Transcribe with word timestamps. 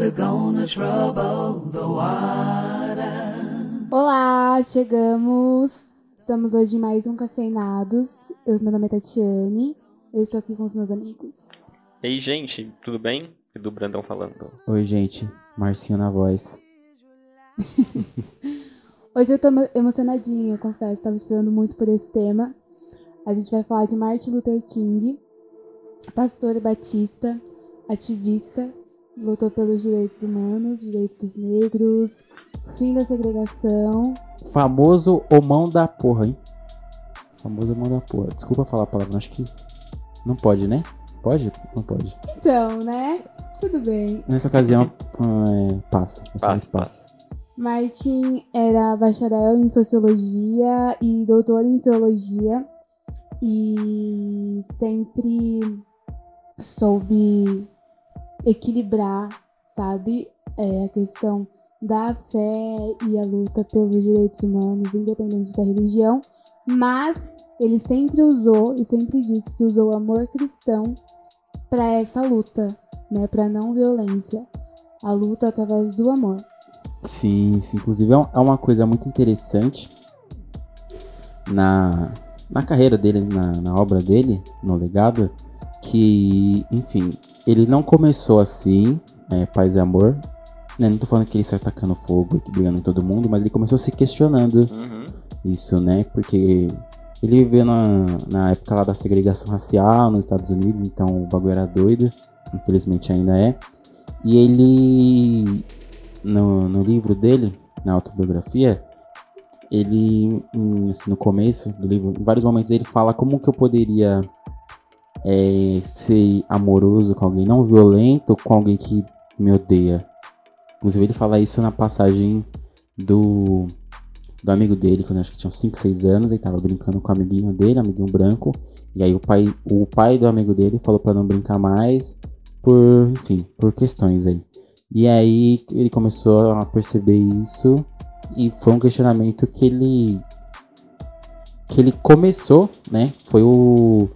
are 0.00 0.10
gonna 0.10 0.66
trouble 0.66 1.70
the 1.72 1.86
water. 1.86 3.04
Olá, 3.90 4.62
chegamos. 4.62 5.86
Estamos 6.18 6.54
hoje 6.54 6.76
em 6.76 6.78
mais 6.80 7.06
um 7.06 7.14
Cafeinados. 7.16 8.32
Eu, 8.46 8.58
meu 8.60 8.72
nome 8.72 8.86
é 8.86 8.88
Tatiane. 8.88 9.76
Eu 10.14 10.22
estou 10.22 10.38
aqui 10.38 10.56
com 10.56 10.64
os 10.64 10.74
meus 10.74 10.90
amigos. 10.90 11.50
Ei, 12.02 12.18
gente, 12.18 12.72
tudo 12.82 12.98
bem? 12.98 13.36
Do 13.60 13.70
Brandão 13.70 14.02
falando. 14.02 14.50
Oi, 14.66 14.84
gente. 14.84 15.28
Marcinho 15.58 15.98
na 15.98 16.10
voz. 16.10 16.62
Hoje 19.14 19.34
eu 19.34 19.38
tô 19.38 19.48
emocionadinha, 19.74 20.56
confesso. 20.56 20.94
Estava 20.94 21.16
esperando 21.16 21.52
muito 21.52 21.76
por 21.76 21.88
esse 21.88 22.10
tema. 22.10 22.54
A 23.26 23.34
gente 23.34 23.50
vai 23.50 23.62
falar 23.64 23.84
de 23.84 23.96
Martin 23.96 24.30
Luther 24.30 24.62
King, 24.62 25.18
pastor 26.14 26.58
batista, 26.58 27.38
ativista, 27.86 28.72
lutou 29.20 29.50
pelos 29.50 29.82
direitos 29.82 30.22
humanos, 30.22 30.80
direitos 30.80 31.36
negros, 31.36 32.22
fim 32.76 32.94
da 32.94 33.04
segregação. 33.04 34.14
Famoso 34.52 35.22
o 35.30 35.44
mão 35.44 35.68
da 35.68 35.86
porra, 35.86 36.26
hein? 36.26 36.36
Famoso 37.42 37.72
o 37.72 37.76
mão 37.76 37.90
da 37.90 38.00
porra. 38.00 38.28
Desculpa 38.34 38.64
falar 38.64 38.84
a 38.84 38.86
palavra, 38.86 39.16
acho 39.16 39.30
que 39.30 39.44
não 40.24 40.36
pode, 40.36 40.66
né? 40.66 40.82
Pode? 41.22 41.52
Não 41.76 41.82
pode. 41.82 42.16
Então, 42.36 42.78
né? 42.78 43.22
Tudo 43.60 43.78
bem. 43.80 44.24
Nessa 44.26 44.48
ocasião, 44.48 44.90
é, 45.20 45.78
passa. 45.90 46.24
Passa, 46.40 46.66
passa. 46.68 47.06
Martin 47.56 48.46
era 48.54 48.96
bacharel 48.96 49.58
em 49.58 49.68
sociologia 49.68 50.96
e 51.02 51.26
doutor 51.26 51.62
em 51.66 51.78
teologia 51.78 52.66
e 53.42 54.62
sempre 54.72 55.60
soube 56.58 57.68
equilibrar, 58.44 59.28
sabe, 59.68 60.28
é, 60.56 60.84
a 60.84 60.88
questão 60.88 61.46
da 61.80 62.14
fé 62.14 62.96
e 63.08 63.18
a 63.18 63.24
luta 63.24 63.64
pelos 63.64 64.02
direitos 64.02 64.42
humanos, 64.42 64.94
independente 64.94 65.52
da 65.52 65.62
religião, 65.62 66.20
mas 66.66 67.26
ele 67.58 67.78
sempre 67.78 68.22
usou 68.22 68.74
e 68.74 68.84
sempre 68.84 69.22
disse 69.22 69.54
que 69.54 69.64
usou 69.64 69.90
o 69.90 69.96
amor 69.96 70.26
cristão 70.28 70.82
para 71.68 71.84
essa 71.92 72.22
luta, 72.22 72.76
né, 73.10 73.26
para 73.26 73.48
não 73.48 73.72
violência, 73.72 74.46
a 75.02 75.12
luta 75.12 75.48
através 75.48 75.94
do 75.94 76.10
amor. 76.10 76.36
Sim, 77.02 77.60
sim. 77.62 77.78
Inclusive 77.78 78.12
é, 78.12 78.16
é 78.34 78.38
uma 78.38 78.58
coisa 78.58 78.84
muito 78.84 79.08
interessante 79.08 79.88
na, 81.50 82.12
na 82.50 82.62
carreira 82.62 82.98
dele, 82.98 83.20
na, 83.20 83.52
na 83.60 83.74
obra 83.74 84.00
dele, 84.00 84.42
no 84.62 84.76
legado, 84.76 85.30
que, 85.82 86.66
enfim, 86.70 87.10
ele 87.50 87.66
não 87.66 87.82
começou 87.82 88.40
assim, 88.40 89.00
é, 89.30 89.46
paz 89.46 89.76
e 89.76 89.80
amor. 89.80 90.16
Né? 90.78 90.88
Não 90.88 90.96
tô 90.98 91.06
falando 91.06 91.26
que 91.26 91.36
ele 91.36 91.44
saiu 91.44 91.58
atacando 91.60 91.94
fogo 91.94 92.42
e 92.46 92.50
brigando 92.50 92.78
em 92.78 92.82
todo 92.82 93.02
mundo, 93.04 93.28
mas 93.28 93.42
ele 93.42 93.50
começou 93.50 93.76
se 93.78 93.92
questionando 93.92 94.60
Uhum. 94.60 95.06
isso, 95.44 95.80
né? 95.80 96.04
Porque 96.04 96.68
ele 97.22 97.44
viveu 97.44 97.64
na, 97.64 98.06
na 98.30 98.50
época 98.52 98.74
lá 98.74 98.84
da 98.84 98.94
segregação 98.94 99.50
racial 99.50 100.10
nos 100.10 100.20
Estados 100.20 100.50
Unidos, 100.50 100.82
então 100.84 101.06
o 101.06 101.26
bagulho 101.26 101.52
era 101.52 101.66
doido, 101.66 102.10
infelizmente 102.54 103.12
ainda 103.12 103.38
é. 103.38 103.58
E 104.24 104.36
ele, 104.38 105.64
no, 106.24 106.68
no 106.68 106.82
livro 106.82 107.14
dele, 107.14 107.58
na 107.84 107.92
autobiografia, 107.94 108.82
ele, 109.70 110.42
assim, 110.90 111.10
no 111.10 111.16
começo 111.16 111.72
do 111.74 111.86
livro, 111.86 112.12
em 112.18 112.24
vários 112.24 112.44
momentos 112.44 112.70
ele 112.70 112.84
fala 112.84 113.14
como 113.14 113.38
que 113.38 113.48
eu 113.48 113.52
poderia 113.52 114.22
é, 115.24 115.80
ser 115.82 116.44
amoroso 116.48 117.14
com 117.14 117.24
alguém 117.26 117.46
não 117.46 117.64
violento, 117.64 118.36
com 118.42 118.54
alguém 118.54 118.76
que 118.76 119.04
me 119.38 119.52
odeia. 119.52 120.06
Inclusive 120.78 121.04
ele 121.06 121.12
fala 121.12 121.38
isso 121.38 121.60
na 121.60 121.70
passagem 121.70 122.44
do 122.96 123.66
do 124.42 124.50
amigo 124.50 124.74
dele, 124.74 125.04
quando 125.04 125.18
acho 125.18 125.32
que 125.32 125.36
tinha 125.36 125.50
uns 125.50 125.58
5, 125.58 125.78
6 125.78 126.04
anos, 126.04 126.30
ele 126.30 126.40
tava 126.40 126.56
brincando 126.56 127.00
com 127.00 127.12
o 127.12 127.14
amiguinho 127.14 127.52
dele, 127.52 127.78
amiguinho 127.78 128.10
branco, 128.10 128.52
e 128.96 129.02
aí 129.02 129.14
o 129.14 129.20
pai, 129.20 129.52
o 129.70 129.86
pai 129.86 130.18
do 130.18 130.26
amigo 130.26 130.54
dele 130.54 130.78
falou 130.78 130.98
pra 130.98 131.12
não 131.12 131.26
brincar 131.26 131.58
mais, 131.58 132.18
por, 132.62 133.10
enfim, 133.10 133.44
por 133.58 133.72
questões 133.72 134.26
aí. 134.26 134.42
E 134.92 135.06
aí 135.06 135.60
ele 135.72 135.90
começou 135.90 136.52
a 136.52 136.64
perceber 136.64 137.18
isso, 137.18 137.84
e 138.36 138.50
foi 138.50 138.72
um 138.72 138.78
questionamento 138.78 139.46
que 139.46 139.66
ele 139.66 140.20
que 141.68 141.80
ele 141.80 141.92
começou, 142.02 142.68
né? 142.90 143.12
Foi 143.26 143.42
o 143.42 144.08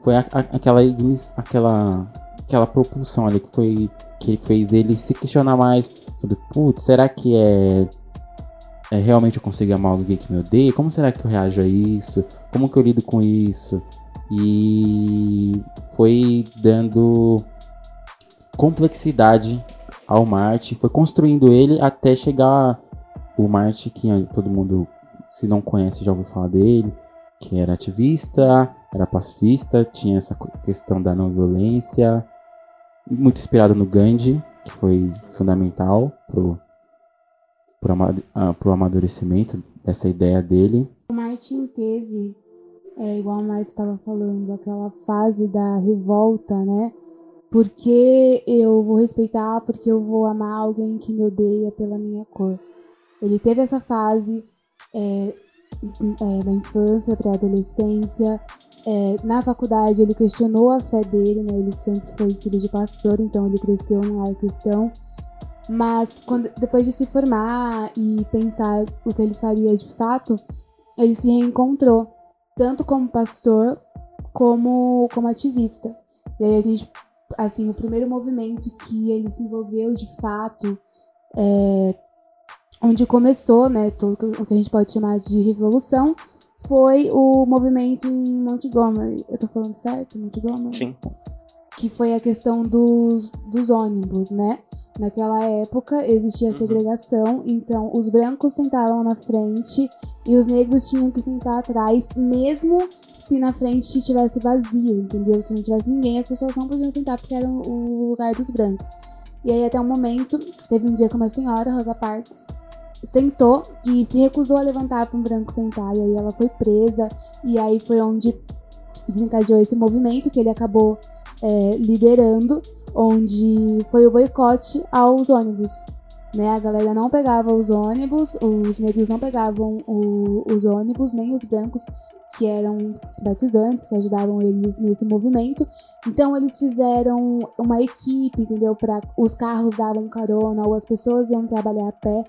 foi 0.00 0.16
a- 0.16 0.26
a- 0.32 0.38
aquela 0.56 0.80
aquela 1.36 2.06
aquela 2.40 2.66
propulsão 2.66 3.26
ali 3.26 3.40
que 3.40 3.48
foi 3.52 3.90
que 4.20 4.36
fez 4.36 4.72
ele 4.72 4.96
se 4.96 5.14
questionar 5.14 5.56
mais 5.56 5.90
sobre, 6.20 6.36
putz, 6.52 6.82
será 6.84 7.08
que 7.08 7.36
é 7.36 7.88
é, 8.90 8.96
realmente 8.96 9.36
eu 9.36 9.42
consigo 9.42 9.74
amar 9.74 9.92
alguém 9.92 10.16
que 10.16 10.32
me 10.32 10.38
odeia? 10.40 10.72
Como 10.72 10.90
será 10.90 11.12
que 11.12 11.22
eu 11.24 11.30
reajo 11.30 11.60
a 11.60 11.66
isso? 11.66 12.24
Como 12.50 12.70
que 12.70 12.76
eu 12.78 12.82
lido 12.82 13.02
com 13.02 13.20
isso? 13.20 13.82
E 14.30 15.62
foi 15.94 16.44
dando 16.56 17.44
complexidade 18.56 19.62
ao 20.06 20.24
Marte, 20.24 20.74
foi 20.74 20.88
construindo 20.88 21.52
ele 21.52 21.80
até 21.80 22.14
chegar 22.16 22.80
o 23.36 23.46
Marte, 23.46 23.90
que 23.90 24.08
todo 24.34 24.48
mundo, 24.48 24.86
se 25.30 25.46
não 25.46 25.60
conhece, 25.60 26.02
já 26.02 26.10
ouviu 26.10 26.26
falar 26.26 26.48
dele, 26.48 26.92
que 27.40 27.58
era 27.58 27.74
ativista, 27.74 28.74
era 28.92 29.06
pacifista, 29.06 29.84
tinha 29.84 30.18
essa 30.18 30.34
questão 30.64 31.00
da 31.00 31.14
não 31.14 31.30
violência, 31.30 32.26
muito 33.10 33.38
inspirado 33.38 33.74
no 33.74 33.86
Gandhi, 33.86 34.42
que 34.64 34.72
foi 34.72 35.12
fundamental 35.30 36.12
pro 36.30 36.58
pro, 37.80 37.94
ah, 38.34 38.54
pro 38.54 38.72
amadurecimento 38.72 39.62
dessa 39.84 40.08
ideia 40.08 40.42
dele. 40.42 40.88
O 41.10 41.14
Martin 41.14 41.66
teve, 41.68 42.36
é, 42.96 43.18
igual 43.18 43.42
Márcia 43.42 43.70
estava 43.70 43.98
falando, 44.04 44.52
aquela 44.52 44.92
fase 45.06 45.48
da 45.48 45.78
revolta, 45.78 46.54
né? 46.64 46.92
Porque 47.50 48.42
eu 48.46 48.82
vou 48.82 48.96
respeitar, 48.96 49.60
porque 49.62 49.90
eu 49.90 50.02
vou 50.02 50.26
amar 50.26 50.52
alguém 50.52 50.98
que 50.98 51.12
me 51.12 51.24
odeia 51.24 51.70
pela 51.72 51.96
minha 51.96 52.24
cor. 52.26 52.58
Ele 53.22 53.38
teve 53.38 53.62
essa 53.62 53.80
fase 53.80 54.44
é, 54.94 55.28
é, 55.28 56.44
da 56.44 56.50
infância 56.50 57.16
para 57.16 57.30
a 57.30 57.34
adolescência. 57.34 58.40
É, 58.90 59.16
na 59.22 59.42
faculdade 59.42 60.00
ele 60.00 60.14
questionou 60.14 60.70
a 60.70 60.80
fé 60.80 61.04
dele, 61.04 61.42
né? 61.42 61.58
Ele 61.58 61.76
sempre 61.76 62.10
foi 62.16 62.30
filho 62.30 62.58
de 62.58 62.70
pastor, 62.70 63.20
então 63.20 63.46
ele 63.46 63.58
cresceu 63.58 64.00
num 64.00 64.22
lar 64.22 64.34
cristão. 64.36 64.90
Mas 65.68 66.10
quando, 66.24 66.50
depois 66.58 66.86
de 66.86 66.92
se 66.92 67.04
formar 67.04 67.92
e 67.94 68.24
pensar 68.32 68.84
o 69.04 69.12
que 69.12 69.20
ele 69.20 69.34
faria 69.34 69.76
de 69.76 69.92
fato, 69.92 70.36
ele 70.96 71.14
se 71.14 71.28
reencontrou, 71.28 72.08
tanto 72.56 72.82
como 72.82 73.08
pastor 73.08 73.78
como 74.32 75.06
como 75.12 75.28
ativista. 75.28 75.94
E 76.40 76.44
aí 76.44 76.56
a 76.56 76.62
gente, 76.62 76.90
assim, 77.36 77.68
o 77.68 77.74
primeiro 77.74 78.08
movimento 78.08 78.74
que 78.86 79.10
ele 79.10 79.30
se 79.30 79.42
envolveu 79.42 79.92
de 79.92 80.06
fato, 80.16 80.78
é, 81.36 81.94
onde 82.80 83.04
começou, 83.04 83.68
né, 83.68 83.90
tudo 83.90 84.32
o 84.40 84.46
que 84.46 84.54
a 84.54 84.56
gente 84.56 84.70
pode 84.70 84.90
chamar 84.90 85.18
de 85.18 85.42
revolução, 85.42 86.16
foi 86.66 87.10
o 87.12 87.46
movimento 87.46 88.08
em 88.08 88.32
Montgomery. 88.42 89.24
Eu 89.28 89.38
tô 89.38 89.46
falando 89.48 89.74
certo? 89.76 90.18
Montgomery? 90.18 90.76
Sim. 90.76 90.96
que 91.76 91.88
foi 91.88 92.12
a 92.14 92.18
questão 92.20 92.62
dos, 92.62 93.30
dos 93.52 93.70
ônibus, 93.70 94.30
né? 94.32 94.58
Naquela 94.98 95.44
época 95.44 96.04
existia 96.04 96.48
Uhum. 96.48 96.54
segregação, 96.54 97.42
então 97.46 97.88
os 97.94 98.08
brancos 98.08 98.54
sentavam 98.54 99.04
na 99.04 99.14
frente 99.14 99.88
e 100.26 100.34
os 100.34 100.48
negros 100.48 100.88
tinham 100.90 101.08
que 101.12 101.22
sentar 101.22 101.60
atrás, 101.60 102.08
mesmo 102.16 102.78
se 103.28 103.38
na 103.38 103.52
frente 103.52 103.96
estivesse 103.96 104.40
vazio, 104.40 104.98
entendeu? 105.02 105.40
Se 105.40 105.54
não 105.54 105.62
tivesse 105.62 105.88
ninguém, 105.88 106.18
as 106.18 106.26
pessoas 106.26 106.52
não 106.56 106.66
podiam 106.66 106.90
sentar 106.90 107.16
porque 107.16 107.32
era 107.36 107.48
o 107.48 108.10
lugar 108.10 108.34
dos 108.34 108.50
brancos. 108.50 108.88
E 109.44 109.52
aí 109.52 109.64
até 109.64 109.80
um 109.80 109.86
momento, 109.86 110.36
teve 110.68 110.88
um 110.90 110.94
dia 110.96 111.08
que 111.08 111.14
uma 111.14 111.30
senhora, 111.30 111.70
Rosa 111.72 111.94
Parks, 111.94 112.44
sentou 113.04 113.62
e 113.86 114.04
se 114.04 114.18
recusou 114.18 114.56
a 114.56 114.62
levantar 114.62 115.06
para 115.06 115.18
um 115.18 115.22
branco 115.22 115.52
sentar, 115.52 115.96
e 115.96 116.00
aí 116.00 116.14
ela 116.16 116.32
foi 116.32 116.48
presa, 116.48 117.08
e 117.44 117.58
aí 117.58 117.78
foi 117.80 118.00
onde 118.00 118.34
desencadeou 119.08 119.60
esse 119.60 119.76
movimento 119.76 120.30
que 120.30 120.40
ele 120.40 120.50
acabou 120.50 120.98
é, 121.42 121.76
liderando, 121.76 122.60
onde 122.94 123.84
foi 123.90 124.06
o 124.06 124.10
boicote 124.10 124.82
aos 124.90 125.28
ônibus. 125.28 125.72
Né? 126.34 126.50
A 126.50 126.58
galera 126.58 126.92
não 126.92 127.08
pegava 127.08 127.54
os 127.54 127.70
ônibus, 127.70 128.36
os 128.42 128.78
negros 128.78 129.08
não 129.08 129.18
pegavam 129.18 129.78
o- 129.86 130.44
os 130.52 130.64
ônibus, 130.64 131.12
nem 131.12 131.34
os 131.34 131.42
brancos, 131.44 131.86
que 132.36 132.46
eram 132.46 132.94
simpatizantes, 133.06 133.86
que 133.86 133.94
ajudavam 133.94 134.40
eles 134.42 134.78
nesse 134.78 135.04
movimento. 135.04 135.66
Então 136.06 136.36
eles 136.36 136.58
fizeram 136.58 137.40
uma 137.58 137.80
equipe, 137.82 138.42
entendeu? 138.42 138.74
Para 138.74 139.00
os 139.16 139.34
carros 139.34 139.76
davam 139.76 140.08
carona, 140.08 140.66
ou 140.66 140.74
as 140.74 140.84
pessoas 140.84 141.30
iam 141.30 141.46
trabalhar 141.46 141.88
a 141.88 141.92
pé. 141.92 142.24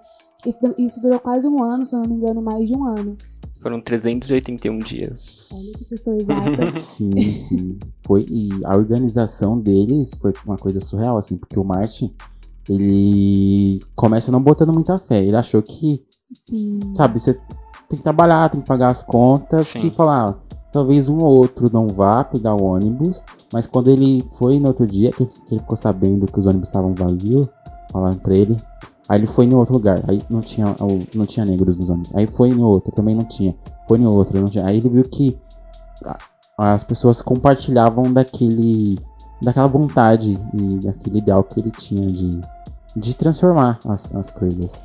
Isso, 0.46 0.60
isso 0.78 1.02
durou 1.02 1.20
quase 1.20 1.48
um 1.48 1.64
ano, 1.64 1.86
se 1.86 1.96
eu 1.96 2.00
não 2.00 2.10
me 2.10 2.16
engano, 2.16 2.42
mais 2.42 2.68
de 2.68 2.76
um 2.76 2.86
ano. 2.86 3.18
Foram 3.62 3.82
381 3.82 4.80
dias. 4.80 5.50
Olha 5.52 5.78
que 5.78 5.86
pessoa 5.86 6.16
exata. 6.16 6.80
Sim, 6.80 7.12
sim. 7.34 7.80
Foi, 8.06 8.26
e 8.30 8.50
a 8.64 8.78
organização 8.78 9.60
deles 9.60 10.14
foi 10.20 10.32
uma 10.46 10.58
coisa 10.58 10.80
surreal, 10.80 11.18
assim, 11.18 11.38
porque 11.38 11.60
o 11.60 11.64
Martin, 11.64 12.16
ele 12.70 13.82
começa 13.96 14.32
não 14.32 14.42
botando 14.42 14.74
muita 14.74 14.98
fé. 14.98 15.22
Ele 15.22 15.36
achou 15.36 15.62
que, 15.62 16.02
Sim. 16.48 16.72
sabe, 16.96 17.20
você 17.20 17.38
tem 17.90 17.98
que 17.98 18.04
trabalhar, 18.04 18.50
tem 18.50 18.62
que 18.62 18.68
pagar 18.68 18.92
as 18.92 19.02
contas, 19.02 19.70
Sim. 19.70 19.80
que 19.80 19.90
falar, 19.90 20.30
ah, 20.30 20.36
talvez 20.72 21.10
um 21.10 21.18
ou 21.18 21.38
outro 21.38 21.70
não 21.74 21.88
vá 21.88 22.24
pegar 22.24 22.54
o 22.54 22.64
ônibus, 22.64 23.24
mas 23.52 23.66
quando 23.66 23.90
ele 23.90 24.24
foi 24.38 24.60
no 24.60 24.68
outro 24.68 24.86
dia, 24.86 25.12
que, 25.12 25.24
ele 25.52 25.60
ficou 25.60 25.76
sabendo 25.76 26.28
que 26.28 26.40
os 26.40 26.46
ônibus 26.46 26.70
estavam 26.70 26.94
vazios, 26.94 27.48
falaram 27.92 28.18
pra 28.18 28.36
ele, 28.36 28.56
aí 29.10 29.18
ele 29.18 29.28
foi 29.28 29.46
em 29.46 29.56
outro 29.56 29.74
lugar, 29.74 30.02
aí 30.08 30.22
não 30.30 30.40
tinha, 30.40 30.68
não 31.16 31.26
tinha 31.26 31.46
negros 31.46 31.76
nos 31.76 31.90
ônibus, 31.90 32.16
aí 32.16 32.28
foi 32.28 32.50
em 32.50 32.62
outro, 32.62 32.92
também 32.92 33.16
não 33.16 33.24
tinha, 33.24 33.56
foi 33.88 33.98
em 33.98 34.06
outro, 34.06 34.40
não 34.40 34.48
tinha, 34.48 34.66
aí 34.68 34.78
ele 34.78 34.90
viu 34.90 35.04
que 35.04 35.36
as 36.56 36.84
pessoas 36.84 37.22
compartilhavam 37.24 38.14
daquele, 38.14 39.00
daquela 39.42 39.68
vontade 39.68 40.38
e 40.54 40.78
daquele 40.86 41.18
ideal 41.18 41.44
que 41.44 41.60
ele 41.60 41.72
tinha 41.72 42.06
de, 42.06 42.40
de 42.96 43.16
transformar 43.16 43.80
as, 43.88 44.14
as 44.14 44.30
coisas. 44.30 44.84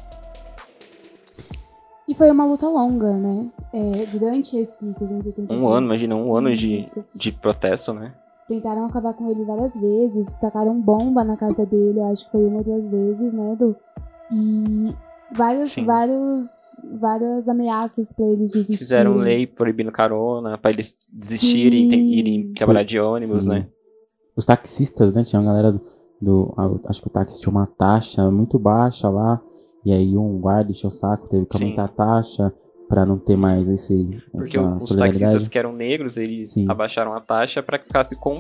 E 2.15 2.17
foi 2.17 2.31
uma 2.31 2.47
luta 2.47 2.69
longa, 2.69 3.13
né? 3.13 3.47
É, 3.73 4.07
durante 4.07 4.57
esse 4.57 4.93
380 4.95 5.53
Um 5.53 5.69
ano, 5.69 5.87
imagina, 5.89 6.15
um 6.15 6.35
ano 6.37 6.55
de, 6.55 6.81
Isso. 6.81 7.05
de 7.15 7.33
protesto, 7.33 7.93
né? 7.93 8.15
Tentaram 8.47 8.85
acabar 8.87 9.15
com 9.15 9.31
ele 9.31 9.45
várias 9.45 9.75
vezes, 9.77 10.33
tacaram 10.35 10.81
bomba 10.81 11.25
na 11.25 11.37
casa 11.37 11.67
dele, 11.67 11.99
eu 11.99 12.05
acho 12.13 12.25
que 12.27 12.31
foi 12.31 12.45
uma 12.45 12.59
ou 12.59 12.65
duas 12.65 12.85
vezes, 12.91 13.33
né, 13.33 13.57
Du? 13.59 13.75
E 14.31 14.95
vários, 15.35 15.73
Sim. 15.73 15.85
vários, 15.85 16.51
várias 17.01 17.49
ameaças 17.49 18.13
pra 18.13 18.25
eles 18.27 18.53
desistirem. 18.53 18.77
Fizeram 18.79 19.17
lei 19.17 19.47
proibindo 19.47 19.91
carona, 19.91 20.57
pra 20.57 20.71
eles 20.71 20.97
desistirem 21.13 21.91
e 21.93 22.19
irem 22.19 22.53
trabalhar 22.53 22.85
de 22.85 23.01
ônibus, 23.01 23.45
Sim. 23.45 23.51
né? 23.51 23.67
Os 24.37 24.45
taxistas, 24.47 25.13
né? 25.13 25.25
Tinha 25.25 25.41
uma 25.41 25.51
galera 25.51 25.73
do. 25.73 25.81
do- 26.21 26.55
acho 26.87 27.01
que 27.03 27.09
o 27.09 27.11
táxi 27.11 27.41
tinha 27.41 27.51
uma 27.51 27.67
taxa 27.67 28.31
muito 28.31 28.59
baixa 28.59 29.09
lá. 29.09 29.41
E 29.85 29.93
aí 29.93 30.17
um 30.17 30.39
guarda 30.39 30.71
encheu 30.71 30.89
o 30.89 30.93
saco, 30.93 31.29
teve 31.29 31.45
que 31.47 31.57
aumentar 31.57 31.85
a 31.85 31.89
taxa 31.89 32.53
pra 32.89 33.05
não 33.05 33.19
ter 33.19 33.37
mais 33.37 33.69
esse, 33.69 34.21
Porque 34.31 34.59
essa 34.59 34.77
os 34.77 34.97
taxistas 34.97 35.49
que 35.49 35.59
eram 35.59 35.73
negros, 35.73 36.17
eles 36.17 36.53
Sim. 36.53 36.67
abaixaram 36.69 37.15
a 37.15 37.21
taxa 37.21 37.63
pra 37.63 37.79
que 37.79 37.87
ficasse 37.87 38.15
com, 38.17 38.35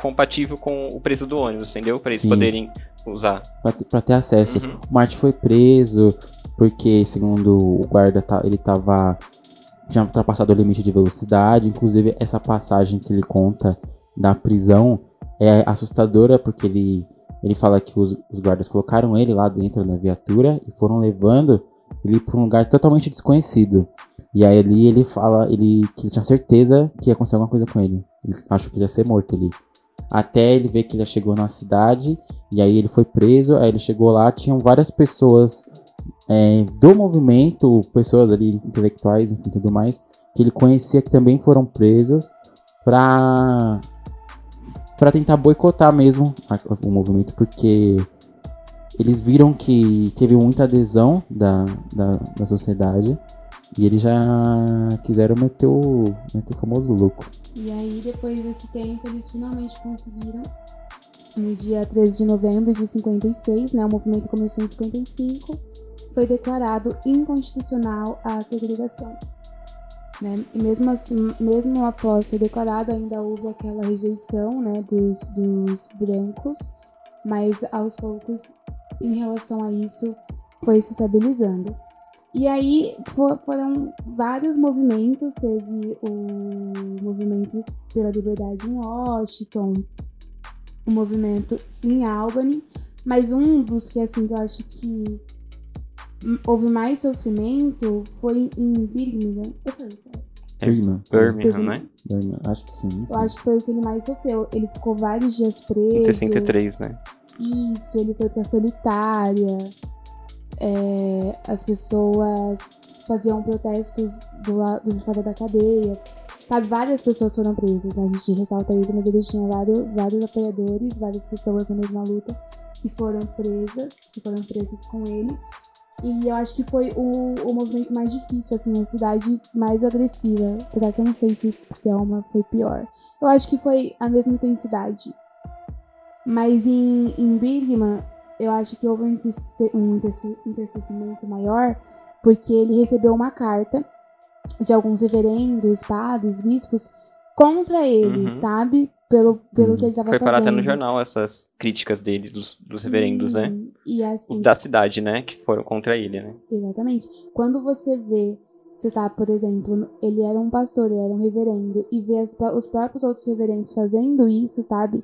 compatível 0.00 0.56
com 0.56 0.88
o 0.88 1.00
preço 1.00 1.26
do 1.26 1.38
ônibus, 1.40 1.70
entendeu? 1.70 1.98
Pra 2.00 2.12
eles 2.12 2.22
Sim. 2.22 2.28
poderem 2.28 2.70
usar. 3.06 3.42
Pra, 3.62 4.00
ter- 4.02 4.12
acesso. 4.14 4.58
Uhum. 4.58 4.78
O 4.90 4.94
Martin 4.94 5.16
foi 5.16 5.32
preso 5.32 6.08
porque, 6.56 7.04
segundo 7.04 7.56
o 7.56 7.86
guarda, 7.86 8.20
tá- 8.20 8.42
ele 8.44 8.58
tava. 8.58 9.18
Tinha 9.88 10.04
ultrapassado 10.04 10.52
o 10.52 10.56
limite 10.56 10.82
de 10.82 10.92
velocidade. 10.92 11.68
Inclusive, 11.68 12.14
essa 12.20 12.38
passagem 12.38 12.98
que 13.00 13.12
ele 13.12 13.22
conta 13.22 13.76
da 14.16 14.34
prisão 14.34 15.00
é 15.40 15.62
assustadora 15.66 16.38
porque 16.38 16.66
ele, 16.66 17.04
ele 17.42 17.54
fala 17.54 17.80
que 17.80 17.98
os, 17.98 18.16
os 18.30 18.40
guardas 18.40 18.68
colocaram 18.68 19.16
ele 19.16 19.32
lá 19.34 19.48
dentro 19.48 19.84
da 19.84 19.96
viatura 19.96 20.60
e 20.66 20.72
foram 20.72 20.98
levando 20.98 21.62
ele 22.04 22.20
pra 22.20 22.38
um 22.38 22.42
lugar 22.42 22.68
totalmente 22.68 23.10
desconhecido. 23.10 23.88
E 24.34 24.44
aí 24.44 24.58
ali 24.58 24.86
ele 24.86 25.04
fala 25.04 25.50
ele, 25.50 25.82
que 25.96 26.02
ele 26.02 26.10
tinha 26.10 26.22
certeza 26.22 26.90
que 27.00 27.10
ia 27.10 27.14
acontecer 27.14 27.36
alguma 27.36 27.50
coisa 27.50 27.66
com 27.66 27.80
ele. 27.80 28.04
Ele 28.24 28.36
achou 28.48 28.70
que 28.70 28.76
ele 28.76 28.84
ia 28.84 28.88
ser 28.88 29.06
morto 29.06 29.34
ali. 29.34 29.50
Até 30.10 30.54
ele 30.54 30.68
ver 30.68 30.84
que 30.84 30.96
ele 30.96 31.06
chegou 31.06 31.34
na 31.34 31.48
cidade 31.48 32.18
e 32.52 32.60
aí 32.60 32.78
ele 32.78 32.88
foi 32.88 33.04
preso, 33.04 33.56
aí 33.56 33.68
ele 33.68 33.78
chegou 33.78 34.10
lá, 34.10 34.30
tinham 34.32 34.58
várias 34.58 34.90
pessoas 34.90 35.62
é, 36.28 36.64
do 36.80 36.94
movimento, 36.94 37.80
pessoas 37.92 38.30
ali 38.30 38.50
intelectuais, 38.50 39.30
enfim, 39.30 39.50
tudo 39.50 39.70
mais, 39.70 40.02
que 40.34 40.42
ele 40.42 40.50
conhecia 40.50 41.02
que 41.02 41.10
também 41.10 41.38
foram 41.38 41.64
presas 41.64 42.30
pra, 42.84 43.80
pra 45.00 45.10
tentar 45.10 45.38
boicotar 45.38 45.90
mesmo 45.94 46.34
o 46.84 46.90
movimento, 46.90 47.32
porque 47.32 47.96
eles 48.98 49.18
viram 49.18 49.54
que 49.54 50.12
teve 50.14 50.36
muita 50.36 50.64
adesão 50.64 51.22
da, 51.30 51.64
da, 51.90 52.12
da 52.36 52.44
sociedade 52.44 53.18
e 53.78 53.86
eles 53.86 54.02
já 54.02 54.20
quiseram 55.02 55.36
meter 55.40 55.64
o, 55.64 56.04
meter 56.34 56.54
o 56.54 56.56
famoso 56.58 56.92
louco. 56.92 57.24
E 57.56 57.72
aí, 57.72 58.02
depois 58.04 58.42
desse 58.42 58.70
tempo, 58.72 59.08
eles 59.08 59.30
finalmente 59.30 59.74
conseguiram. 59.80 60.42
No 61.34 61.56
dia 61.56 61.86
13 61.86 62.18
de 62.18 62.24
novembro 62.26 62.74
de 62.74 62.86
56, 62.86 63.72
né, 63.72 63.86
o 63.86 63.88
movimento 63.88 64.28
começou 64.28 64.62
em 64.62 64.68
55, 64.68 65.58
foi 66.12 66.26
declarado 66.26 66.94
inconstitucional 67.06 68.20
a 68.22 68.42
segregação. 68.42 69.16
Né? 70.20 70.44
E 70.54 70.62
mesmo, 70.62 70.90
assim, 70.90 71.16
mesmo 71.40 71.84
após 71.84 72.26
ser 72.26 72.38
declarado, 72.38 72.92
ainda 72.92 73.22
houve 73.22 73.48
aquela 73.48 73.84
rejeição 73.84 74.60
né, 74.60 74.82
dos, 74.82 75.20
dos 75.34 75.88
brancos, 75.94 76.58
mas 77.24 77.64
aos 77.72 77.96
poucos, 77.96 78.52
em 79.00 79.14
relação 79.14 79.62
a 79.64 79.72
isso, 79.72 80.14
foi 80.62 80.80
se 80.80 80.92
estabilizando. 80.92 81.74
E 82.34 82.46
aí 82.46 82.94
fo- 83.08 83.38
foram 83.44 83.92
vários 84.06 84.56
movimentos, 84.56 85.34
teve 85.36 85.96
o 86.02 87.02
movimento 87.02 87.64
pela 87.92 88.10
liberdade 88.10 88.68
em 88.68 88.74
Washington, 88.74 89.72
o 90.86 90.90
movimento 90.92 91.58
em 91.82 92.04
Albany, 92.04 92.62
mas 93.04 93.32
um 93.32 93.62
dos 93.62 93.88
que 93.88 94.00
assim 94.00 94.26
que 94.26 94.34
eu 94.34 94.38
acho 94.38 94.62
que 94.64 95.20
houve 96.46 96.70
mais 96.70 97.00
sofrimento 97.00 98.04
foi 98.20 98.50
em 98.56 98.72
Birmingham. 98.72 99.52
Eu 99.64 99.72
falei? 99.72 99.98
É, 100.60 100.66
Birmingham. 100.66 101.02
Birmingham, 101.10 101.62
né? 101.62 101.82
Birmingham, 102.06 102.40
Acho 102.46 102.64
que 102.64 102.72
sim. 102.72 103.06
Eu 103.08 103.16
acho 103.16 103.36
que 103.36 103.42
foi 103.42 103.56
o 103.56 103.62
que 103.62 103.70
ele 103.70 103.80
mais 103.80 104.04
sofreu. 104.04 104.48
Ele 104.52 104.68
ficou 104.68 104.94
vários 104.94 105.36
dias 105.36 105.60
preso. 105.60 105.96
Em 105.96 106.02
63, 106.02 106.78
né? 106.78 106.98
Isso, 107.38 107.98
ele 107.98 108.14
foi 108.14 108.28
pra 108.28 108.44
solitária. 108.44 109.58
É, 110.58 111.38
as 111.48 111.64
pessoas 111.64 112.58
faziam 113.08 113.42
protestos 113.42 114.18
do 114.44 114.56
lado 114.56 114.92
de 114.92 115.02
fora 115.02 115.22
da 115.22 115.32
cadeia. 115.32 115.98
Sabe, 116.46 116.66
várias 116.66 117.00
pessoas 117.00 117.34
foram 117.34 117.54
presas, 117.54 117.94
né? 117.94 118.04
A 118.04 118.18
gente 118.18 118.32
ressalta 118.32 118.74
isso, 118.74 118.92
mas 118.92 119.06
eles 119.06 119.28
tinham 119.28 119.48
vários, 119.48 119.78
vários 119.94 120.24
apoiadores, 120.24 120.98
várias 120.98 121.24
pessoas 121.24 121.68
na 121.70 121.76
mesma 121.76 122.02
luta 122.02 122.36
que 122.74 122.88
foram 122.90 123.20
presas, 123.20 123.94
que 124.12 124.20
foram 124.20 124.42
presas 124.42 124.84
com 124.86 125.04
ele. 125.06 125.38
E 126.02 126.28
eu 126.28 126.34
acho 126.34 126.54
que 126.54 126.64
foi 126.64 126.88
o, 126.96 127.34
o 127.46 127.52
movimento 127.52 127.92
mais 127.92 128.10
difícil, 128.12 128.54
assim, 128.54 128.80
a 128.80 128.84
cidade 128.84 129.40
mais 129.54 129.84
agressiva. 129.84 130.58
Apesar 130.62 130.92
que 130.92 131.00
eu 131.00 131.04
não 131.04 131.14
sei 131.14 131.34
se 131.34 131.58
Selma 131.70 132.24
foi 132.32 132.42
pior. 132.44 132.86
Eu 133.20 133.28
acho 133.28 133.48
que 133.48 133.58
foi 133.58 133.94
a 134.00 134.08
mesma 134.08 134.32
intensidade. 134.32 135.14
Mas 136.24 136.66
em, 136.66 137.14
em 137.18 137.36
Birmingham, 137.36 138.02
eu 138.38 138.50
acho 138.50 138.76
que 138.76 138.88
houve 138.88 139.02
um, 139.02 139.20
um 139.74 140.00
maior, 141.28 141.76
porque 142.22 142.52
ele 142.52 142.80
recebeu 142.80 143.14
uma 143.14 143.30
carta 143.30 143.84
de 144.58 144.72
alguns 144.72 145.02
reverendos, 145.02 145.82
padres, 145.82 146.40
bispos, 146.40 146.90
contra 147.36 147.86
ele, 147.86 148.26
Uhum. 148.26 148.40
sabe? 148.40 148.90
Pelo, 149.08 149.40
pelo 149.54 149.72
Uhum. 149.72 149.76
que 149.76 149.84
ele 149.84 149.90
estava 149.90 150.08
Foi 150.08 150.18
fazendo. 150.18 150.24
parar 150.24 150.38
até 150.38 150.50
no 150.52 150.62
jornal 150.62 151.00
essas 151.00 151.46
críticas 151.58 152.00
dele, 152.00 152.30
dos, 152.30 152.56
dos 152.60 152.84
reverendos, 152.84 153.34
né? 153.34 153.50
Sim, 153.50 153.72
E 153.84 154.04
assim, 154.04 154.34
Os 154.34 154.38
da 154.40 154.54
cidade, 154.54 155.00
né? 155.00 155.22
Que 155.22 155.36
foram 155.44 155.64
contra 155.64 155.96
ele, 155.96 156.20
né? 156.20 156.34
Exatamente. 156.50 157.08
Quando 157.34 157.60
você 157.62 157.96
vê, 157.98 158.38
você 158.78 158.88
tá, 158.90 159.10
por 159.10 159.28
exemplo, 159.28 159.90
ele 160.00 160.22
era 160.22 160.38
um 160.38 160.48
pastor, 160.48 160.86
ele 160.92 161.00
era 161.00 161.12
um 161.12 161.16
reverendo, 161.20 161.84
e 161.90 162.00
vê 162.02 162.18
as 162.20 162.34
pró- 162.36 162.56
os 162.56 162.66
próprios 162.68 163.02
outros 163.02 163.26
reverendos 163.26 163.72
fazendo 163.72 164.28
isso, 164.28 164.62
sabe? 164.62 165.02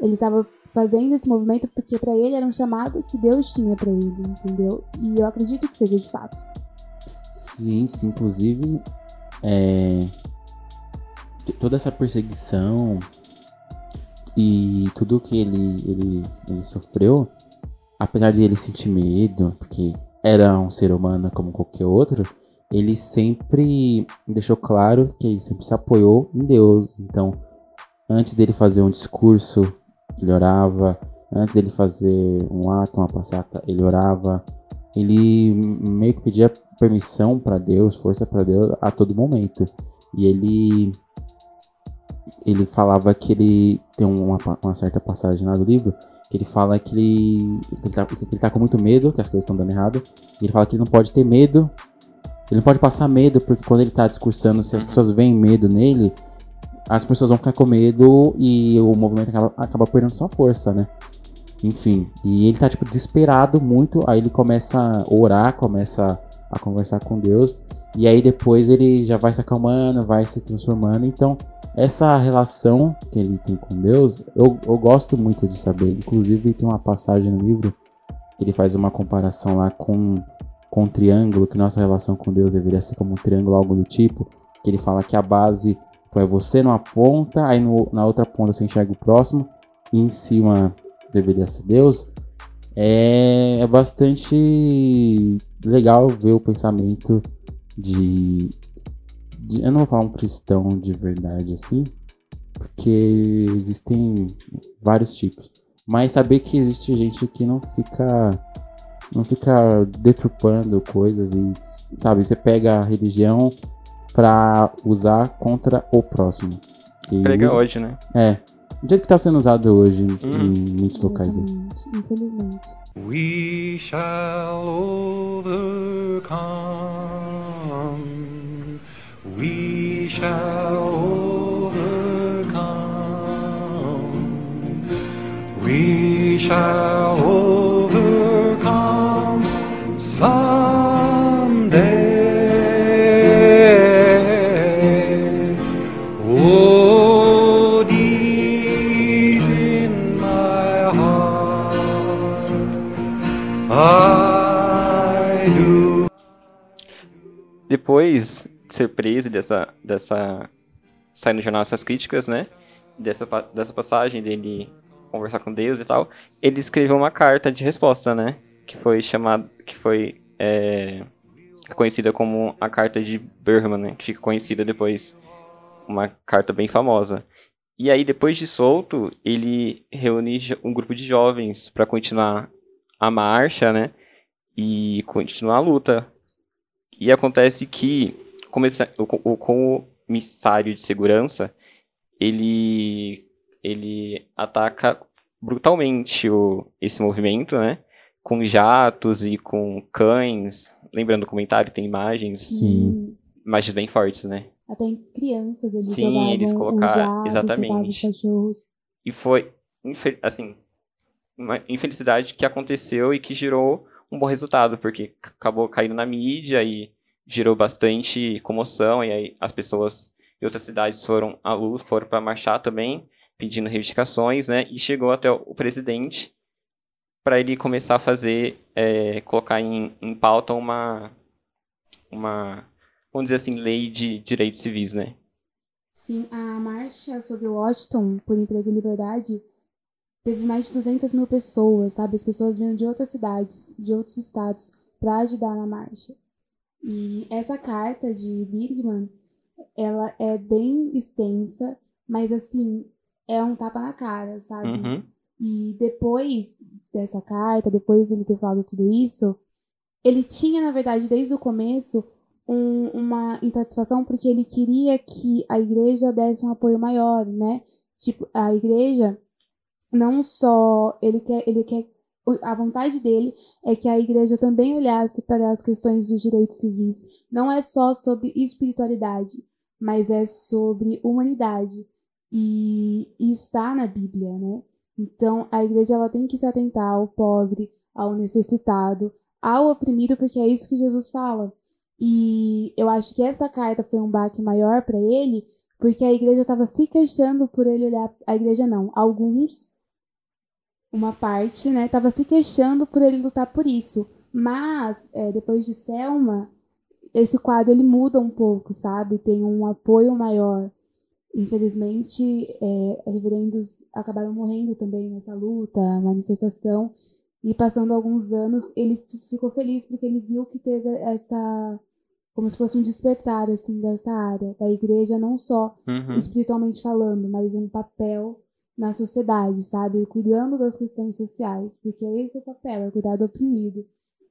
Ele 0.00 0.16
tava 0.16 0.46
fazendo 0.72 1.14
esse 1.16 1.28
movimento 1.28 1.66
porque 1.74 1.98
pra 1.98 2.14
ele 2.14 2.34
era 2.36 2.46
um 2.46 2.52
chamado 2.52 3.02
que 3.10 3.18
Deus 3.18 3.52
tinha 3.52 3.74
pra 3.74 3.90
ele, 3.90 4.06
entendeu? 4.44 4.84
E 5.02 5.18
eu 5.18 5.26
acredito 5.26 5.66
que 5.68 5.76
seja 5.76 5.96
de 5.96 6.08
fato. 6.10 6.36
Sim, 7.32 7.88
sim. 7.88 8.06
Inclusive, 8.08 8.80
é, 9.42 10.04
toda 11.52 11.76
essa 11.76 11.90
perseguição 11.90 12.98
e 14.36 14.88
tudo 14.94 15.20
que 15.20 15.38
ele, 15.38 15.76
ele, 15.84 16.22
ele 16.48 16.62
sofreu, 16.62 17.28
apesar 17.98 18.32
de 18.32 18.42
ele 18.42 18.56
sentir 18.56 18.88
medo, 18.88 19.56
porque 19.58 19.92
era 20.22 20.58
um 20.58 20.70
ser 20.70 20.92
humano 20.92 21.30
como 21.30 21.52
qualquer 21.52 21.86
outro, 21.86 22.22
ele 22.70 22.94
sempre 22.94 24.06
deixou 24.26 24.56
claro 24.56 25.14
que 25.18 25.26
ele 25.26 25.40
sempre 25.40 25.64
se 25.64 25.72
apoiou 25.72 26.30
em 26.34 26.44
Deus. 26.44 26.94
Então, 26.98 27.32
antes 28.08 28.34
dele 28.34 28.52
fazer 28.52 28.82
um 28.82 28.90
discurso, 28.90 29.62
ele 30.20 30.32
orava. 30.32 30.98
Antes 31.32 31.54
dele 31.54 31.70
fazer 31.70 32.38
um 32.50 32.70
ato, 32.70 33.00
uma 33.00 33.06
passata, 33.06 33.62
ele 33.66 33.82
orava. 33.82 34.44
Ele 34.94 35.54
meio 35.54 36.14
que 36.14 36.22
pedia 36.22 36.52
permissão 36.78 37.38
para 37.38 37.58
Deus, 37.58 37.96
força 37.96 38.26
para 38.26 38.42
Deus 38.42 38.74
a 38.80 38.90
todo 38.90 39.14
momento. 39.14 39.64
E 40.16 40.26
ele 40.26 40.92
ele 42.44 42.66
falava 42.66 43.12
que 43.14 43.32
ele 43.32 43.80
tem 43.96 44.06
uma, 44.06 44.38
uma 44.62 44.74
certa 44.74 45.00
passagem 45.00 45.46
lá 45.46 45.54
do 45.54 45.64
livro 45.64 45.94
que 46.30 46.36
ele 46.36 46.44
fala 46.44 46.78
que 46.78 46.94
ele, 46.94 47.60
que 47.80 47.86
ele, 47.86 47.94
tá, 47.94 48.04
que 48.04 48.24
ele 48.24 48.38
tá 48.38 48.50
com 48.50 48.58
muito 48.58 48.80
medo, 48.80 49.12
que 49.12 49.20
as 49.20 49.28
coisas 49.28 49.44
estão 49.44 49.56
dando 49.56 49.70
errado. 49.70 50.02
Ele 50.40 50.52
fala 50.52 50.66
que 50.66 50.76
ele 50.76 50.84
não 50.84 50.90
pode 50.90 51.10
ter 51.10 51.24
medo 51.24 51.70
Ele 52.50 52.56
não 52.56 52.62
pode 52.62 52.78
passar 52.78 53.08
medo, 53.08 53.40
porque 53.40 53.64
quando 53.64 53.80
ele 53.80 53.90
tá 53.90 54.06
discursando, 54.06 54.62
se 54.62 54.76
as 54.76 54.84
pessoas 54.84 55.10
veem 55.10 55.34
medo 55.34 55.68
nele, 55.68 56.12
as 56.88 57.04
pessoas 57.04 57.30
vão 57.30 57.38
ficar 57.38 57.52
com 57.52 57.66
medo 57.66 58.34
e 58.38 58.78
o 58.80 58.94
movimento 58.94 59.28
acaba, 59.30 59.52
acaba 59.56 59.86
perdendo 59.86 60.14
sua 60.14 60.28
força, 60.28 60.72
né? 60.72 60.86
Enfim, 61.62 62.08
e 62.24 62.48
ele 62.48 62.58
tá, 62.58 62.68
tipo, 62.68 62.84
desesperado 62.84 63.60
muito, 63.60 64.02
aí 64.06 64.18
ele 64.18 64.30
começa 64.30 64.78
a 64.78 65.14
orar, 65.14 65.54
começa 65.54 66.18
a 66.50 66.58
conversar 66.58 67.02
com 67.04 67.18
Deus, 67.18 67.58
e 67.96 68.06
aí 68.06 68.22
depois 68.22 68.70
ele 68.70 69.04
já 69.04 69.16
vai 69.16 69.32
se 69.32 69.40
acalmando, 69.40 70.06
vai 70.06 70.24
se 70.24 70.40
transformando, 70.40 71.04
então 71.04 71.36
essa 71.78 72.16
relação 72.16 72.96
que 73.10 73.20
ele 73.20 73.38
tem 73.38 73.54
com 73.54 73.76
Deus, 73.76 74.20
eu, 74.34 74.58
eu 74.66 74.76
gosto 74.76 75.16
muito 75.16 75.46
de 75.46 75.56
saber, 75.56 75.90
inclusive 75.90 76.52
tem 76.52 76.68
uma 76.68 76.78
passagem 76.78 77.30
no 77.30 77.38
livro 77.38 77.72
que 78.36 78.44
ele 78.44 78.52
faz 78.52 78.74
uma 78.74 78.90
comparação 78.90 79.56
lá 79.56 79.70
com, 79.70 80.16
com 80.68 80.84
um 80.84 80.88
triângulo, 80.88 81.46
que 81.46 81.56
nossa 81.56 81.78
relação 81.80 82.16
com 82.16 82.32
Deus 82.32 82.52
deveria 82.52 82.80
ser 82.80 82.96
como 82.96 83.12
um 83.12 83.14
triângulo, 83.14 83.54
algo 83.54 83.76
do 83.76 83.84
tipo, 83.84 84.28
que 84.62 84.70
ele 84.70 84.78
fala 84.78 85.04
que 85.04 85.16
a 85.16 85.22
base 85.22 85.78
é 86.16 86.26
você 86.26 86.64
numa 86.64 86.80
ponta, 86.80 87.46
aí 87.46 87.60
no, 87.60 87.88
na 87.92 88.04
outra 88.04 88.26
ponta 88.26 88.52
você 88.52 88.64
enxerga 88.64 88.90
o 88.90 88.98
próximo, 88.98 89.48
e 89.92 90.00
em 90.00 90.10
cima 90.10 90.74
deveria 91.12 91.46
ser 91.46 91.62
Deus. 91.62 92.10
É, 92.74 93.58
é 93.60 93.66
bastante 93.68 95.38
legal 95.64 96.08
ver 96.08 96.32
o 96.32 96.40
pensamento 96.40 97.22
de, 97.76 98.48
de. 98.48 98.50
Eu 99.52 99.70
não 99.70 99.78
vou 99.78 99.86
falar 99.86 100.04
um 100.04 100.10
cristão 100.10 100.68
de 100.68 100.92
verdade 100.92 101.54
assim, 101.54 101.84
porque 102.52 103.46
existem 103.54 104.26
vários 104.82 105.14
tipos. 105.16 105.50
Mas 105.86 106.12
saber 106.12 106.40
que 106.40 106.58
existe 106.58 106.94
gente 106.94 107.26
que 107.26 107.46
não 107.46 107.60
fica 107.60 108.30
não 109.14 109.24
fica 109.24 109.86
deturpando 109.98 110.82
coisas 110.82 111.32
e 111.32 111.52
sabe, 111.96 112.22
você 112.24 112.36
pega 112.36 112.80
a 112.80 112.84
religião 112.84 113.50
para 114.12 114.70
usar 114.84 115.28
contra 115.38 115.86
o 115.92 116.02
próximo. 116.02 116.60
E 117.10 117.22
Prega 117.22 117.46
usa... 117.46 117.56
hoje, 117.56 117.78
né? 117.78 117.96
É. 118.14 118.36
Do 118.82 118.88
jeito 118.90 119.02
que 119.02 119.08
tá 119.08 119.18
sendo 119.18 119.38
usado 119.38 119.74
hoje 119.74 120.04
hum. 120.04 120.18
em 120.44 120.70
muitos 120.78 121.00
locais 121.02 121.36
aí. 121.36 121.44
Infelizmente. 121.94 122.76
We 122.96 123.78
shall 123.78 124.68
overcome. 125.38 126.28
We 129.38 130.08
shall 130.08 130.76
overcome. 131.62 132.02
We 135.62 136.38
shall 136.40 137.20
overcome 137.22 138.58
someday. 139.96 140.58
Oh, 146.26 147.84
deep 147.84 149.42
in 149.42 150.18
my 150.18 150.90
heart, 150.98 151.76
I 153.70 155.46
do. 155.56 156.08
Depois 157.68 158.48
preso 158.88 159.30
dessa, 159.30 159.72
dessa 159.82 160.48
saindo 161.14 161.38
no 161.38 161.42
jornal 161.42 161.62
essas 161.62 161.82
críticas, 161.82 162.28
né? 162.28 162.46
Dessa, 162.98 163.26
dessa 163.54 163.72
passagem 163.72 164.22
dele 164.22 164.72
conversar 165.10 165.38
com 165.40 165.52
Deus 165.52 165.80
e 165.80 165.84
tal, 165.84 166.10
ele 166.42 166.60
escreveu 166.60 166.96
uma 166.96 167.10
carta 167.10 167.50
de 167.50 167.64
resposta, 167.64 168.14
né? 168.14 168.36
Que 168.66 168.76
foi 168.76 169.00
chamada, 169.00 169.50
que 169.64 169.74
foi 169.74 170.20
é, 170.38 171.04
conhecida 171.74 172.12
como 172.12 172.54
a 172.60 172.68
carta 172.68 173.02
de 173.02 173.18
Bergman, 173.18 173.78
né? 173.78 173.94
Que 173.96 174.04
fica 174.04 174.20
conhecida 174.20 174.64
depois, 174.64 175.16
uma 175.86 176.08
carta 176.26 176.52
bem 176.52 176.68
famosa. 176.68 177.24
E 177.78 177.90
aí, 177.90 178.04
depois 178.04 178.36
de 178.36 178.46
solto, 178.46 179.10
ele 179.24 179.86
reúne 179.92 180.40
um 180.64 180.72
grupo 180.72 180.94
de 180.94 181.04
jovens 181.04 181.70
para 181.70 181.86
continuar 181.86 182.50
a 182.98 183.10
marcha, 183.10 183.72
né? 183.72 183.92
E 184.56 185.04
continuar 185.06 185.56
a 185.56 185.60
luta. 185.60 186.12
E 186.98 187.12
acontece 187.12 187.66
que, 187.66 188.16
o, 189.24 189.36
comissário 189.36 190.74
de 190.74 190.80
segurança, 190.80 191.54
ele 192.20 193.26
ele 193.62 194.26
ataca 194.36 195.00
brutalmente 195.40 196.28
o, 196.30 196.66
esse 196.80 197.02
movimento, 197.02 197.56
né? 197.58 197.78
Com 198.22 198.44
jatos 198.44 199.24
e 199.24 199.36
com 199.36 199.82
cães. 199.92 200.72
Lembrando 200.92 201.24
o 201.24 201.26
comentário, 201.26 201.72
tem 201.72 201.84
imagens. 201.84 202.42
Sim. 202.42 203.16
Imagens 203.44 203.74
bem 203.74 203.88
fortes, 203.88 204.24
né? 204.24 204.46
Até 204.68 204.84
em 204.84 204.96
crianças 205.14 205.72
eles 205.72 205.86
Sim, 205.86 206.32
eles 206.32 206.52
colocaram. 206.52 207.22
Um 207.22 207.26
exatamente. 207.26 208.06
E 209.04 209.12
foi, 209.12 209.52
assim, 210.22 210.54
uma 211.36 211.62
infelicidade 211.68 212.34
que 212.34 212.44
aconteceu 212.44 213.14
e 213.14 213.20
que 213.20 213.32
gerou 213.32 213.86
um 214.10 214.18
bom 214.18 214.26
resultado, 214.26 214.76
porque 214.76 215.14
acabou 215.22 215.68
caindo 215.68 215.94
na 215.94 216.04
mídia 216.04 216.62
e 216.62 216.92
gerou 217.28 217.54
bastante 217.54 218.40
comoção, 218.40 219.04
e 219.04 219.12
aí 219.12 219.36
as 219.38 219.52
pessoas 219.52 220.12
de 220.40 220.46
outras 220.46 220.62
cidades 220.62 221.04
foram 221.04 221.38
à 221.44 221.52
luz, 221.52 221.82
foram 221.82 222.08
para 222.08 222.20
marchar 222.20 222.60
também, 222.62 223.08
pedindo 223.36 223.68
reivindicações, 223.68 224.48
né? 224.48 224.66
E 224.70 224.78
chegou 224.78 225.12
até 225.12 225.30
o 225.30 225.54
presidente 225.54 226.34
para 227.22 227.38
ele 227.38 227.56
começar 227.56 227.96
a 227.96 228.00
fazer, 228.00 228.58
é, 228.74 229.20
colocar 229.20 229.60
em, 229.60 229.94
em 230.00 230.14
pauta 230.14 230.54
uma, 230.54 231.12
uma, 232.10 232.66
vamos 233.12 233.26
dizer 233.26 233.34
assim, 233.34 233.56
lei 233.56 233.90
de 233.90 234.18
direitos 234.20 234.60
civis, 234.60 234.94
né? 234.94 235.14
Sim, 235.92 236.26
a 236.30 236.36
marcha 236.36 237.20
sobre 237.20 237.46
Washington 237.46 238.18
por 238.24 238.38
emprego 238.38 238.70
e 238.70 238.72
liberdade 238.72 239.42
teve 240.24 240.42
mais 240.42 240.68
de 240.68 240.72
200 240.72 241.12
mil 241.12 241.26
pessoas, 241.26 241.94
sabe? 241.94 242.16
As 242.16 242.24
pessoas 242.24 242.56
vinham 242.56 242.74
de 242.74 242.86
outras 242.86 243.10
cidades, 243.10 243.74
de 243.78 243.92
outros 243.92 244.16
estados, 244.16 244.72
para 244.98 245.18
ajudar 245.18 245.54
na 245.54 245.66
marcha. 245.66 246.14
E 246.82 247.26
essa 247.30 247.58
carta 247.58 248.12
de 248.14 248.44
Bigman, 248.46 249.08
ela 249.76 250.14
é 250.18 250.38
bem 250.38 250.96
extensa, 250.96 251.76
mas 252.06 252.32
assim, 252.32 252.84
é 253.26 253.42
um 253.42 253.56
tapa 253.56 253.80
na 253.80 253.92
cara, 253.92 254.40
sabe? 254.40 254.68
Uhum. 254.68 255.02
E 255.40 255.76
depois 255.78 256.56
dessa 256.92 257.20
carta, 257.20 257.70
depois 257.70 258.08
de 258.08 258.14
ele 258.14 258.24
ter 258.24 258.36
falado 258.36 258.64
tudo 258.64 258.90
isso, 258.90 259.36
ele 260.02 260.22
tinha, 260.22 260.62
na 260.62 260.70
verdade, 260.70 261.08
desde 261.08 261.34
o 261.34 261.38
começo, 261.38 262.04
um, 262.48 262.88
uma 262.88 263.38
insatisfação 263.42 264.04
porque 264.04 264.26
ele 264.26 264.44
queria 264.44 264.98
que 264.98 265.44
a 265.48 265.60
igreja 265.60 266.12
desse 266.12 266.44
um 266.44 266.50
apoio 266.50 266.78
maior, 266.78 267.26
né? 267.26 267.62
Tipo, 267.98 268.28
a 268.32 268.54
igreja 268.54 269.20
não 269.92 270.22
só 270.22 270.98
ele 271.02 271.20
quer, 271.20 271.44
ele 271.46 271.64
quer 271.64 271.86
a 272.42 272.54
vontade 272.54 273.00
dele 273.00 273.32
é 273.64 273.74
que 273.76 273.88
a 273.88 273.98
igreja 273.98 274.36
também 274.36 274.76
olhasse 274.76 275.22
para 275.22 275.50
as 275.50 275.62
questões 275.62 276.08
dos 276.08 276.22
direitos 276.22 276.56
civis. 276.56 277.04
Não 277.30 277.50
é 277.50 277.62
só 277.62 277.94
sobre 277.94 278.32
espiritualidade, 278.36 279.42
mas 279.80 280.10
é 280.10 280.26
sobre 280.26 281.00
humanidade. 281.02 281.86
E 282.30 283.10
está 283.18 283.74
na 283.74 283.86
Bíblia, 283.86 284.36
né? 284.38 284.62
Então, 284.98 285.46
a 285.50 285.64
igreja 285.64 285.94
ela 285.94 286.08
tem 286.08 286.26
que 286.26 286.36
se 286.36 286.44
atentar 286.44 286.94
ao 286.94 287.06
pobre, 287.06 287.70
ao 287.94 288.14
necessitado, 288.14 289.12
ao 289.40 289.70
oprimido, 289.70 290.16
porque 290.16 290.38
é 290.38 290.46
isso 290.46 290.68
que 290.68 290.76
Jesus 290.76 291.08
fala. 291.10 291.52
E 292.00 292.72
eu 292.76 292.88
acho 292.88 293.14
que 293.14 293.22
essa 293.22 293.48
carta 293.48 293.82
foi 293.82 294.00
um 294.00 294.10
baque 294.10 294.42
maior 294.42 294.82
para 294.82 294.98
ele, 294.98 295.46
porque 295.78 296.04
a 296.04 296.12
igreja 296.12 296.42
estava 296.42 296.66
se 296.66 296.86
queixando 296.86 297.48
por 297.48 297.66
ele 297.66 297.86
olhar. 297.86 298.12
A 298.26 298.36
igreja 298.36 298.66
não, 298.66 298.90
alguns, 298.94 299.68
uma 300.92 301.12
parte, 301.12 301.70
né, 301.70 301.86
estava 301.86 302.10
se 302.10 302.24
queixando 302.24 302.86
por 302.86 303.02
ele 303.02 303.18
lutar 303.18 303.52
por 303.52 303.66
isso. 303.66 304.06
Mas, 304.32 305.08
é, 305.12 305.32
depois 305.32 305.66
de 305.66 305.74
Selma, 305.74 306.50
esse 307.14 307.38
quadro 307.38 307.72
ele 307.72 307.82
muda 307.82 308.20
um 308.20 308.30
pouco, 308.30 308.74
sabe? 308.74 309.18
Tem 309.18 309.42
um 309.42 309.66
apoio 309.66 310.14
maior. 310.14 310.70
Infelizmente, 311.34 312.48
é, 312.60 313.10
reverendos 313.10 313.84
acabaram 313.92 314.32
morrendo 314.32 314.74
também 314.74 315.10
nessa 315.10 315.34
luta, 315.34 315.80
manifestação. 316.00 316.92
E 317.42 317.54
passando 317.54 317.92
alguns 317.92 318.32
anos, 318.32 318.72
ele 318.76 319.02
ficou 319.28 319.50
feliz 319.50 319.86
porque 319.86 320.06
ele 320.06 320.20
viu 320.20 320.44
que 320.46 320.58
teve 320.58 320.88
essa. 320.88 321.78
como 322.34 322.48
se 322.50 322.56
fosse 322.56 322.76
um 322.76 322.82
despertar, 322.82 323.50
assim, 323.50 323.80
dessa 323.80 324.10
área, 324.12 324.56
da 324.58 324.70
igreja, 324.70 325.18
não 325.18 325.38
só 325.38 325.76
uhum. 325.86 326.16
espiritualmente 326.16 326.82
falando, 326.82 327.28
mas 327.28 327.54
um 327.54 327.68
papel 327.68 328.40
na 328.78 328.92
sociedade, 328.92 329.62
sabe? 329.64 330.06
Cuidando 330.06 330.56
das 330.56 330.76
questões 330.76 331.16
sociais, 331.16 331.78
porque 331.82 332.04
esse 332.04 332.38
é 332.38 332.40
o 332.40 332.44
papel, 332.44 332.84
é 332.84 332.90
cuidar 332.90 333.16
do 333.16 333.24
oprimido, 333.24 333.84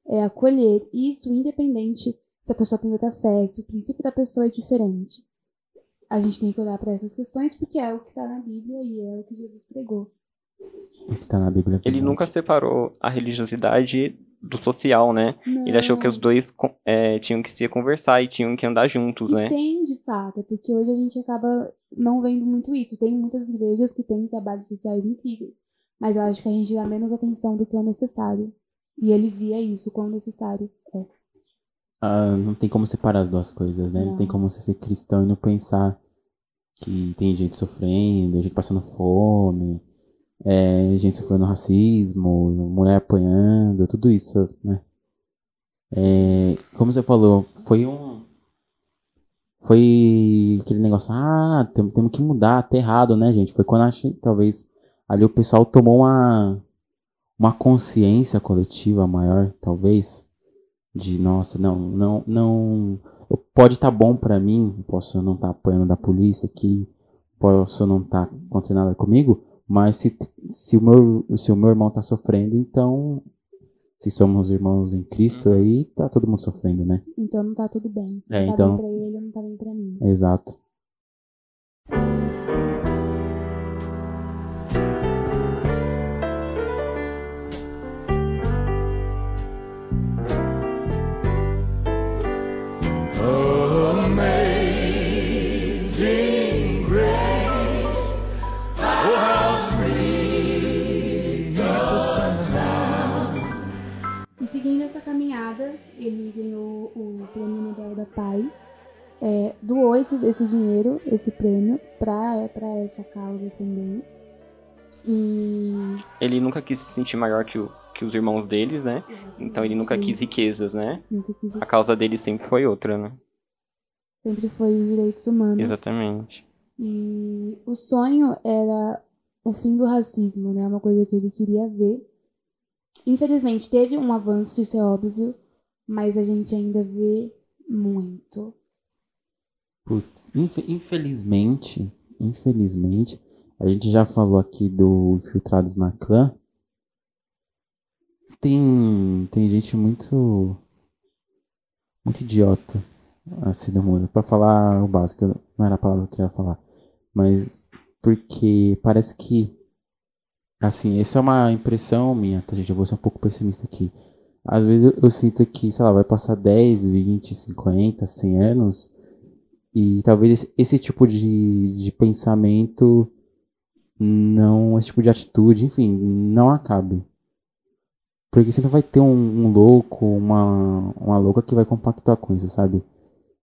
é 0.08 0.24
acolher. 0.24 0.88
Isso 0.94 1.30
independente 1.30 2.18
se 2.42 2.51
a 2.51 2.56
pessoa 2.56 2.80
tem 2.80 2.92
outra 2.92 3.12
fé, 3.12 3.48
se 3.48 3.62
o 3.62 3.66
princípio 3.66 4.01
da 4.01 4.12
pessoa 4.12 4.46
é 4.46 4.50
diferente 4.50 5.22
a 6.10 6.20
gente 6.20 6.39
tem 6.39 6.54
que 6.54 6.62
olhar 6.62 6.77
para 6.77 6.94
essas 6.94 7.13
questões 7.13 7.56
porque 7.56 7.77
é 7.77 7.94
o 7.94 8.00
que 8.00 8.10
está 8.10 8.27
na 8.27 8.39
Bíblia 8.39 8.82
e 8.82 9.01
é 9.01 9.20
o 9.20 9.24
que 9.24 9.36
Jesus 9.36 9.66
pregou. 9.66 10.12
Está 11.10 11.38
na 11.38 11.51
Bíblia. 11.51 11.82
Ele 11.86 12.01
nunca 12.01 12.25
separou 12.25 12.94
a 13.00 13.10
religiosidade 13.10 14.18
do 14.41 14.58
social, 14.58 15.12
né? 15.13 15.36
Ele 15.46 15.77
achou 15.77 15.98
que 15.98 16.08
os 16.08 16.15
Não. 16.15 16.22
dois 16.22 16.53
é, 16.86 17.20
tinham 17.20 17.41
que 17.41 17.51
se 17.51 17.67
conversar 17.67 18.22
e 18.22 18.27
tinham 18.27 18.56
que 18.56 18.65
andar 18.65 18.88
juntos, 18.88 19.32
E 19.32 19.36
né? 19.36 19.50
tem, 19.50 19.84
de 19.84 20.01
fato, 20.03 20.39
é 20.39 20.44
porque 20.44 20.74
hoje 20.74 20.91
a 20.91 20.96
gente 20.96 21.20
acaba 21.20 21.74
não 21.96 22.22
vendo 22.22 22.46
muito 22.46 22.74
isso. 22.75 22.98
Tem 22.98 23.13
muitas 23.13 23.48
igrejas 23.50 23.94
que 23.94 24.03
têm 24.03 24.27
trabalhos 24.27 24.67
sociais 24.67 25.06
incríveis, 25.06 25.53
mas 26.00 26.15
eu 26.15 26.22
acho 26.24 26.41
que 26.41 26.50
a 26.50 26.51
gente 26.51 26.74
dá 26.74 26.86
menos 26.86 27.12
atenção 27.12 27.58
do 27.58 27.65
que 27.65 27.75
o 27.75 27.84
necessário. 27.84 28.53
E 29.00 29.12
ele 29.12 29.29
via 29.29 29.60
isso, 29.62 29.91
quão 29.91 30.10
necessário 30.10 30.70
é. 30.94 31.06
Ah, 32.01 32.32
não 32.38 32.53
tem 32.53 32.70
como 32.70 32.86
separar 32.86 33.22
as 33.22 33.29
duas 33.29 33.51
coisas, 33.51 33.91
né? 33.91 34.01
Não, 34.01 34.12
Não. 34.12 34.17
tem 34.17 34.27
como 34.27 34.50
você 34.50 34.62
ser 34.62 34.75
cristão 34.75 35.24
e 35.24 35.27
não 35.27 35.36
pensar 35.36 36.00
que 36.82 37.13
tem 37.17 37.36
gente 37.36 37.56
sofrendo, 37.56 38.39
gente 38.41 38.53
passando 38.53 38.82
fome, 38.82 39.82
é, 40.46 40.98
gente 40.98 41.17
sofrendo 41.17 41.46
racismo, 41.46 42.51
mulher 42.51 42.98
apanhando, 42.98 43.88
tudo 43.88 44.10
isso, 44.12 44.50
né? 44.63 44.82
É, 45.91 46.58
como 46.75 46.91
você 46.91 47.01
falou, 47.01 47.46
foi 47.65 47.86
um. 47.86 48.25
Foi 49.62 50.60
aquele 50.62 50.79
negócio, 50.79 51.12
ah, 51.13 51.70
tem- 51.74 51.89
temos 51.89 52.12
que 52.12 52.22
mudar, 52.22 52.63
tá 52.63 52.77
errado, 52.77 53.17
né, 53.17 53.34
gente? 53.34 53.51
Foi 53.53 53.65
quando 53.65 53.82
acho 53.84 54.12
talvez 54.15 54.70
ali 55.10 55.25
o 55.25 55.29
pessoal 55.29 55.65
tomou 55.65 56.00
uma, 56.00 56.62
uma 57.39 57.53
consciência 57.53 58.39
coletiva 58.39 59.08
maior, 59.08 59.53
talvez, 59.62 60.25
de 60.96 61.20
nossa, 61.20 61.60
não, 61.60 61.77
não, 61.77 62.24
não. 62.27 63.00
Pode 63.53 63.75
estar 63.75 63.91
bom 63.91 64.15
pra 64.15 64.39
mim, 64.39 64.84
posso 64.88 65.22
não 65.22 65.36
estar 65.36 65.50
apanhando 65.51 65.88
da 65.88 65.98
polícia 65.98 66.48
aqui, 66.48 66.88
posso 67.39 67.86
não 67.88 68.01
estar 68.01 68.24
acontecendo 68.50 68.77
nada 68.77 68.96
comigo, 68.96 69.44
mas 69.67 69.97
se, 69.97 70.17
se, 70.50 70.77
o 70.77 70.81
meu, 70.81 71.25
se 71.38 71.51
o 71.51 71.55
meu 71.55 71.69
irmão 71.69 71.91
tá 71.91 72.01
sofrendo, 72.01 72.55
então, 72.55 73.21
se 73.97 74.09
somos 74.12 74.51
irmãos 74.51 74.93
em 74.93 75.03
Cristo, 75.03 75.50
aí 75.51 75.86
tá 75.95 76.07
todo 76.09 76.27
mundo 76.27 76.41
sofrendo, 76.41 76.86
né? 76.86 77.01
Então 77.17 77.43
não 77.43 77.53
tá 77.53 77.67
tudo 77.67 77.89
bem. 77.89 78.19
Se 78.21 78.33
É, 78.36 78.45
não 78.45 78.47
tá 78.47 78.53
então- 78.53 78.77
bem 78.77 78.77
pra 78.77 78.89
ele, 78.93 79.19
não 79.21 79.31
tá 79.31 79.41
bem 79.41 79.57
pra 79.57 79.74
mim. 79.74 79.97
Exato. 80.01 80.57
Seguindo 104.67 104.83
essa 104.83 105.00
caminhada, 105.00 105.74
ele 105.97 106.33
ganhou 106.36 106.91
o 106.95 107.25
Prêmio 107.31 107.62
Nobel 107.62 107.95
da 107.95 108.05
Paz. 108.05 108.62
É, 109.21 109.55
doou 109.62 109.95
esse, 109.95 110.15
esse 110.25 110.45
dinheiro, 110.45 111.01
esse 111.07 111.31
prêmio, 111.31 111.79
pra, 111.97 112.47
pra 112.53 112.67
essa 112.79 113.03
causa 113.05 113.50
também. 113.57 114.03
E. 115.07 115.95
Ele 116.19 116.39
nunca 116.41 116.62
quis 116.62 116.77
se 116.79 116.93
sentir 116.93 117.15
maior 117.17 117.45
que, 117.45 117.57
o- 117.57 117.71
que 117.95 118.03
os 118.05 118.13
irmãos 118.13 118.45
deles, 118.45 118.83
né? 118.83 119.03
Então 119.39 119.63
ele 119.63 119.74
nunca 119.74 119.97
quis 119.97 120.19
riquezas, 120.19 120.74
né? 120.74 121.01
nunca 121.09 121.33
quis. 121.33 121.55
A 121.55 121.65
causa 121.65 121.95
dele 121.95 122.17
sempre 122.17 122.45
foi 122.45 122.65
outra, 122.67 122.97
né? 122.97 123.12
Sempre 124.21 124.50
foi 124.50 124.74
os 124.79 124.88
direitos 124.88 125.25
humanos. 125.25 125.59
Exatamente. 125.63 126.45
E 126.77 127.57
o 127.65 127.74
sonho 127.74 128.36
era 128.43 129.01
o 129.45 129.53
fim 129.53 129.77
do 129.77 129.86
racismo, 129.86 130.53
né? 130.53 130.68
Uma 130.68 130.79
coisa 130.81 131.05
que 131.05 131.15
ele 131.15 131.31
queria 131.31 131.68
ver. 131.70 132.05
Infelizmente, 133.05 133.70
teve 133.70 133.98
um 133.98 134.12
avanço, 134.14 134.62
isso 134.62 134.77
é 134.77 134.83
óbvio, 134.83 135.33
mas 135.88 136.18
a 136.18 136.24
gente 136.24 136.53
ainda 136.53 136.83
vê 136.83 137.31
muito. 137.68 138.53
Putz, 139.83 140.24
infe- 140.36 140.64
infelizmente, 140.68 141.92
infelizmente, 142.20 143.20
a 143.60 143.68
gente 143.68 143.90
já 143.90 144.05
falou 144.05 144.38
aqui 144.38 144.70
do 144.70 145.18
Infiltrados 145.18 145.75
na 145.75 145.92
Clã. 145.94 146.31
Tem, 148.42 149.27
tem 149.31 149.48
gente 149.48 149.75
muito, 149.77 150.57
muito 152.05 152.22
idiota 152.22 152.83
assim 153.44 153.72
do 153.74 153.83
mundo. 153.83 154.07
Pra 154.07 154.24
falar 154.24 154.83
o 154.83 154.88
básico, 154.88 155.25
não 155.57 155.66
era 155.66 155.75
a 155.75 155.77
palavra 155.77 156.07
que 156.07 156.22
eu 156.22 156.25
ia 156.25 156.31
falar. 156.31 156.60
Mas 157.14 157.62
porque 158.01 158.79
parece 158.83 159.16
que, 159.18 159.56
assim, 160.59 161.00
essa 161.00 161.20
é 161.20 161.22
uma 161.22 161.51
impressão 161.51 162.13
minha, 162.15 162.41
tá 162.41 162.55
gente? 162.55 162.70
Eu 162.70 162.75
vou 162.75 162.85
ser 162.85 162.96
um 162.96 162.98
pouco 162.98 163.20
pessimista 163.20 163.65
aqui. 163.65 163.91
Às 164.46 164.63
vezes 164.65 164.85
eu, 164.85 165.03
eu 165.03 165.09
sinto 165.09 165.46
que, 165.46 165.72
sei 165.72 165.83
lá, 165.83 165.91
vai 165.91 166.03
passar 166.03 166.35
10, 166.35 166.85
20, 166.85 167.35
50, 167.35 168.05
100 168.05 168.41
anos 168.41 168.91
e 169.74 170.01
talvez 170.03 170.31
esse, 170.31 170.53
esse 170.57 170.79
tipo 170.79 171.05
de, 171.05 171.75
de 171.75 171.91
pensamento 171.91 173.11
não, 174.00 174.77
esse 174.77 174.87
tipo 174.87 175.01
de 175.01 175.09
atitude, 175.09 175.65
enfim, 175.65 175.91
não 175.91 176.50
acabe. 176.50 177.03
Porque 178.31 178.51
sempre 178.51 178.70
vai 178.70 178.83
ter 178.83 179.00
um, 179.00 179.46
um 179.46 179.51
louco, 179.51 180.05
uma, 180.05 180.93
uma 180.96 181.17
louca 181.17 181.41
que 181.41 181.55
vai 181.55 181.65
compactuar 181.65 182.17
com 182.17 182.35
isso, 182.35 182.48
sabe? 182.50 182.83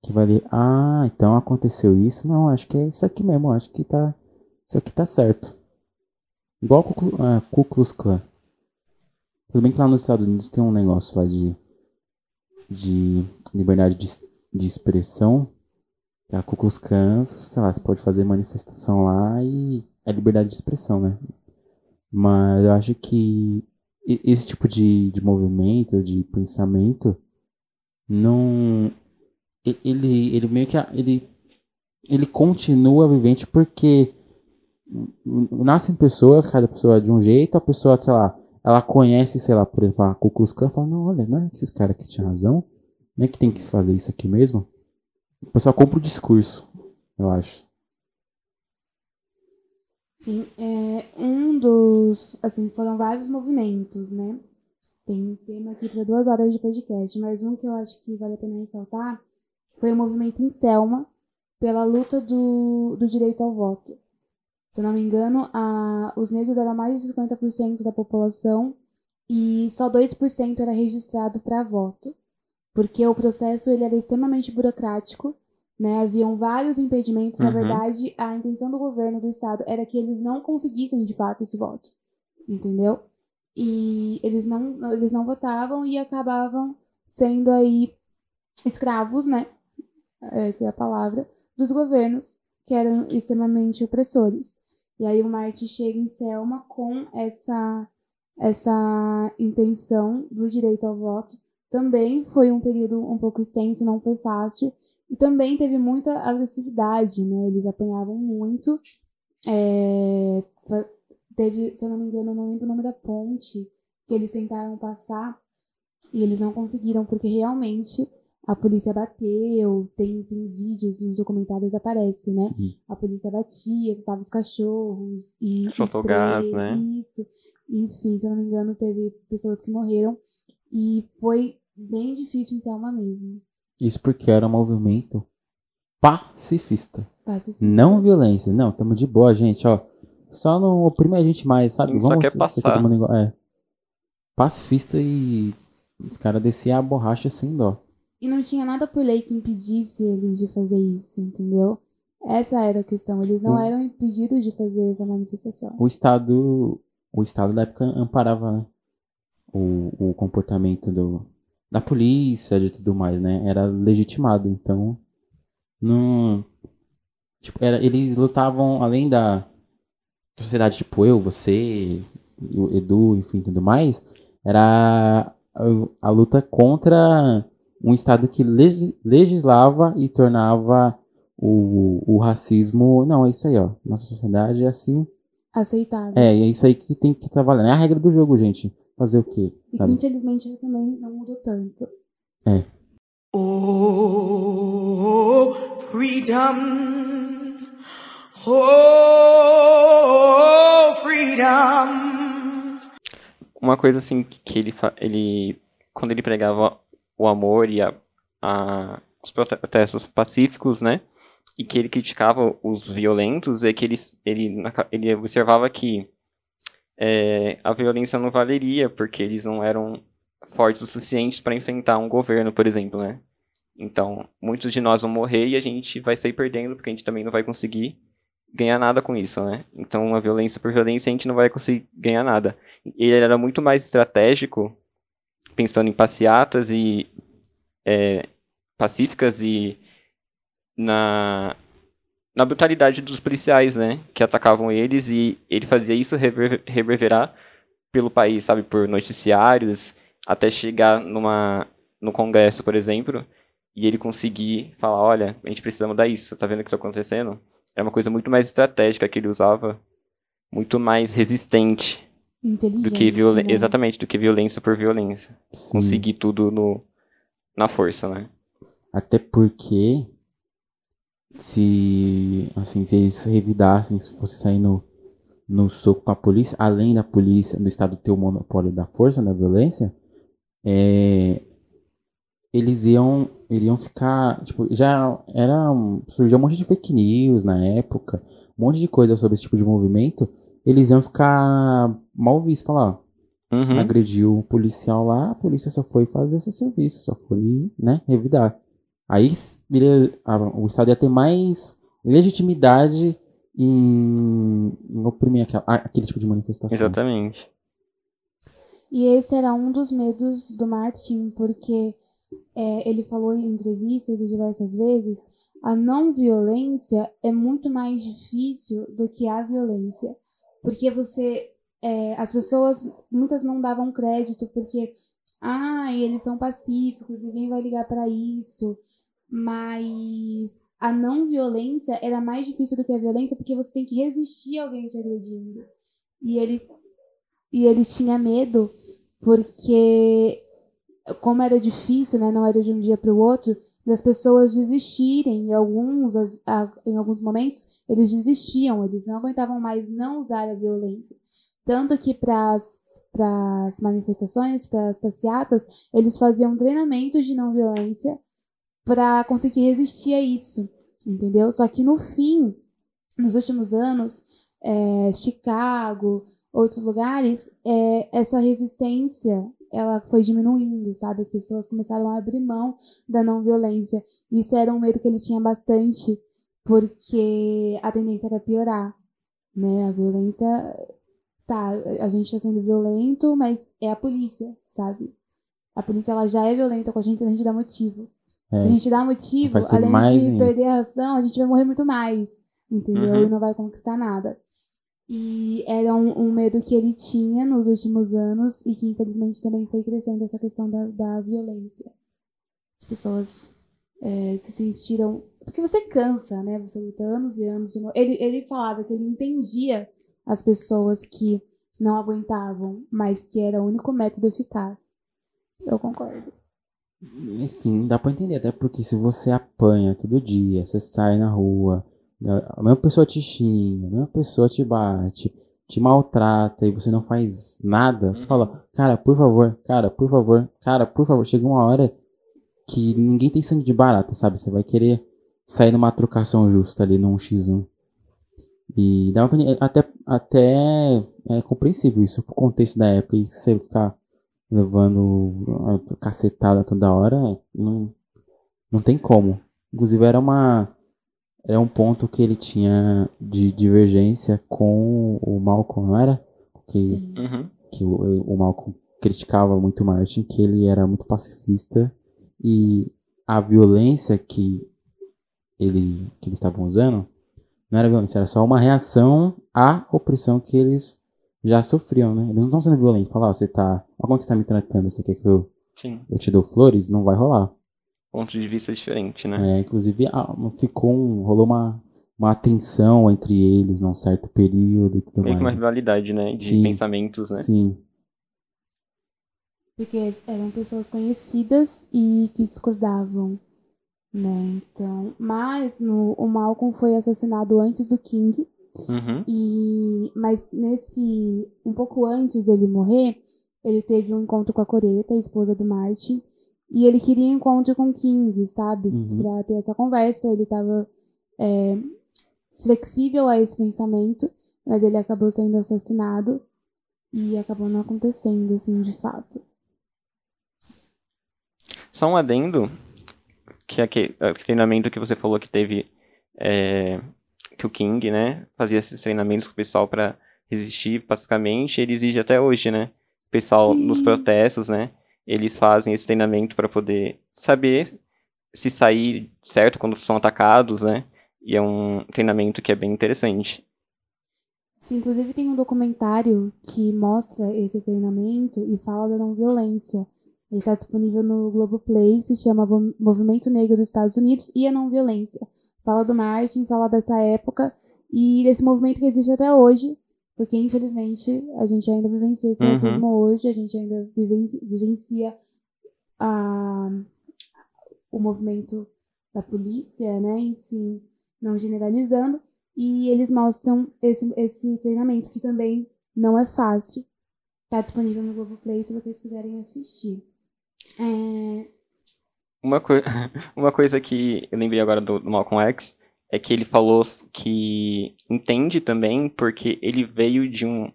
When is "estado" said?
79.29-79.63, 155.87-156.81, 157.23-157.53, 177.95-178.29, 277.67-277.97, 300.67-300.89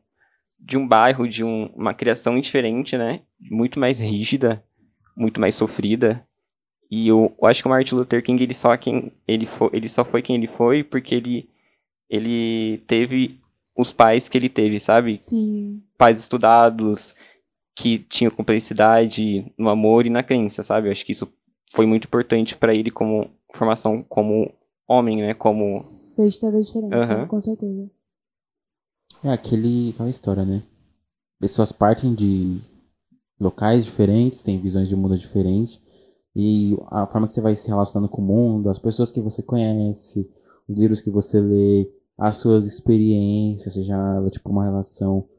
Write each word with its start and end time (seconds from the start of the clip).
de 0.59 0.77
um 0.77 0.87
bairro, 0.87 1.27
de 1.29 1.43
um- 1.43 1.67
uma 1.75 1.93
criação 1.93 2.39
diferente, 2.39 2.97
né? 2.97 3.21
Muito 3.39 3.79
mais 3.79 3.99
rígida, 3.99 4.63
muito 5.17 5.41
mais 5.41 5.55
sofrida. 5.55 6.25
E 6.91 7.07
eu, 7.09 7.35
eu 7.41 7.47
acho 7.47 7.61
que 7.63 7.67
o 7.67 7.71
Martin 7.71 7.95
Luther 7.95 8.23
King 8.23 8.43
ele 8.43 8.53
só, 8.53 8.75
quem, 8.77 9.11
ele, 9.27 9.45
fo, 9.45 9.69
ele 9.73 9.89
só 9.89 10.05
foi 10.05 10.21
quem 10.21 10.35
ele 10.37 10.47
foi 10.47 10.83
porque 10.83 11.15
ele, 11.15 11.49
ele 12.09 12.79
teve 12.87 13.39
os 13.77 13.93
pais 13.93 14.29
que 14.29 14.37
ele 14.37 14.49
teve, 14.49 14.79
sabe? 14.79 15.23
sim, 15.25 15.83
pais 15.97 16.19
estudados, 16.19 17.15
que 17.79 17.99
tinham 17.99 18.29
cumplicidade 18.29 19.49
no 19.57 19.69
amor 19.69 20.05
e 20.05 20.09
na 20.09 20.21
crença, 20.21 20.61
sabe? 20.61 20.89
Eu 20.89 20.91
acho 20.91 21.05
que 21.05 21.13
isso 21.13 21.31
foi 21.71 21.85
muito 21.85 22.05
importante 22.05 22.57
pra 22.57 22.75
ele 22.75 22.91
como 22.91 23.29
formação 23.53 24.03
como 24.03 24.51
homem, 24.85 25.21
né? 25.21 25.33
Como 25.33 25.85
fez 26.13 26.37
toda 26.37 26.57
a 26.57 26.61
diferença, 26.61 27.13
Aham. 27.13 27.27
com 27.27 27.39
certeza. 27.39 27.89
É 29.23 29.31
aquele, 29.31 29.91
aquela 29.91 30.09
história, 30.09 30.43
né? 30.43 30.61
Pessoas 31.39 31.71
partem 31.71 32.13
de 32.13 32.59
locais 33.39 33.85
diferentes, 33.85 34.41
têm 34.41 34.59
visões 34.59 34.89
de 34.89 34.95
mundo 34.97 35.17
diferentes, 35.17 35.81
e 36.35 36.77
a 36.87 37.07
forma 37.07 37.27
que 37.27 37.33
você 37.33 37.39
vai 37.39 37.55
se 37.55 37.69
relacionando 37.69 38.11
com 38.11 38.21
o 38.21 38.25
mundo, 38.25 38.69
as 38.69 38.77
pessoas 38.77 39.09
que 39.09 39.21
você 39.21 39.41
conhece, 39.41 40.29
os 40.67 40.77
livros 40.77 40.99
que 40.99 41.09
você 41.09 41.39
lê, 41.39 41.89
as 42.17 42.35
suas 42.35 42.65
experiências, 42.65 43.73
seja 43.73 43.95
ela 43.95 44.29
tipo 44.29 44.49
uma 44.49 44.65
relação 44.65 45.29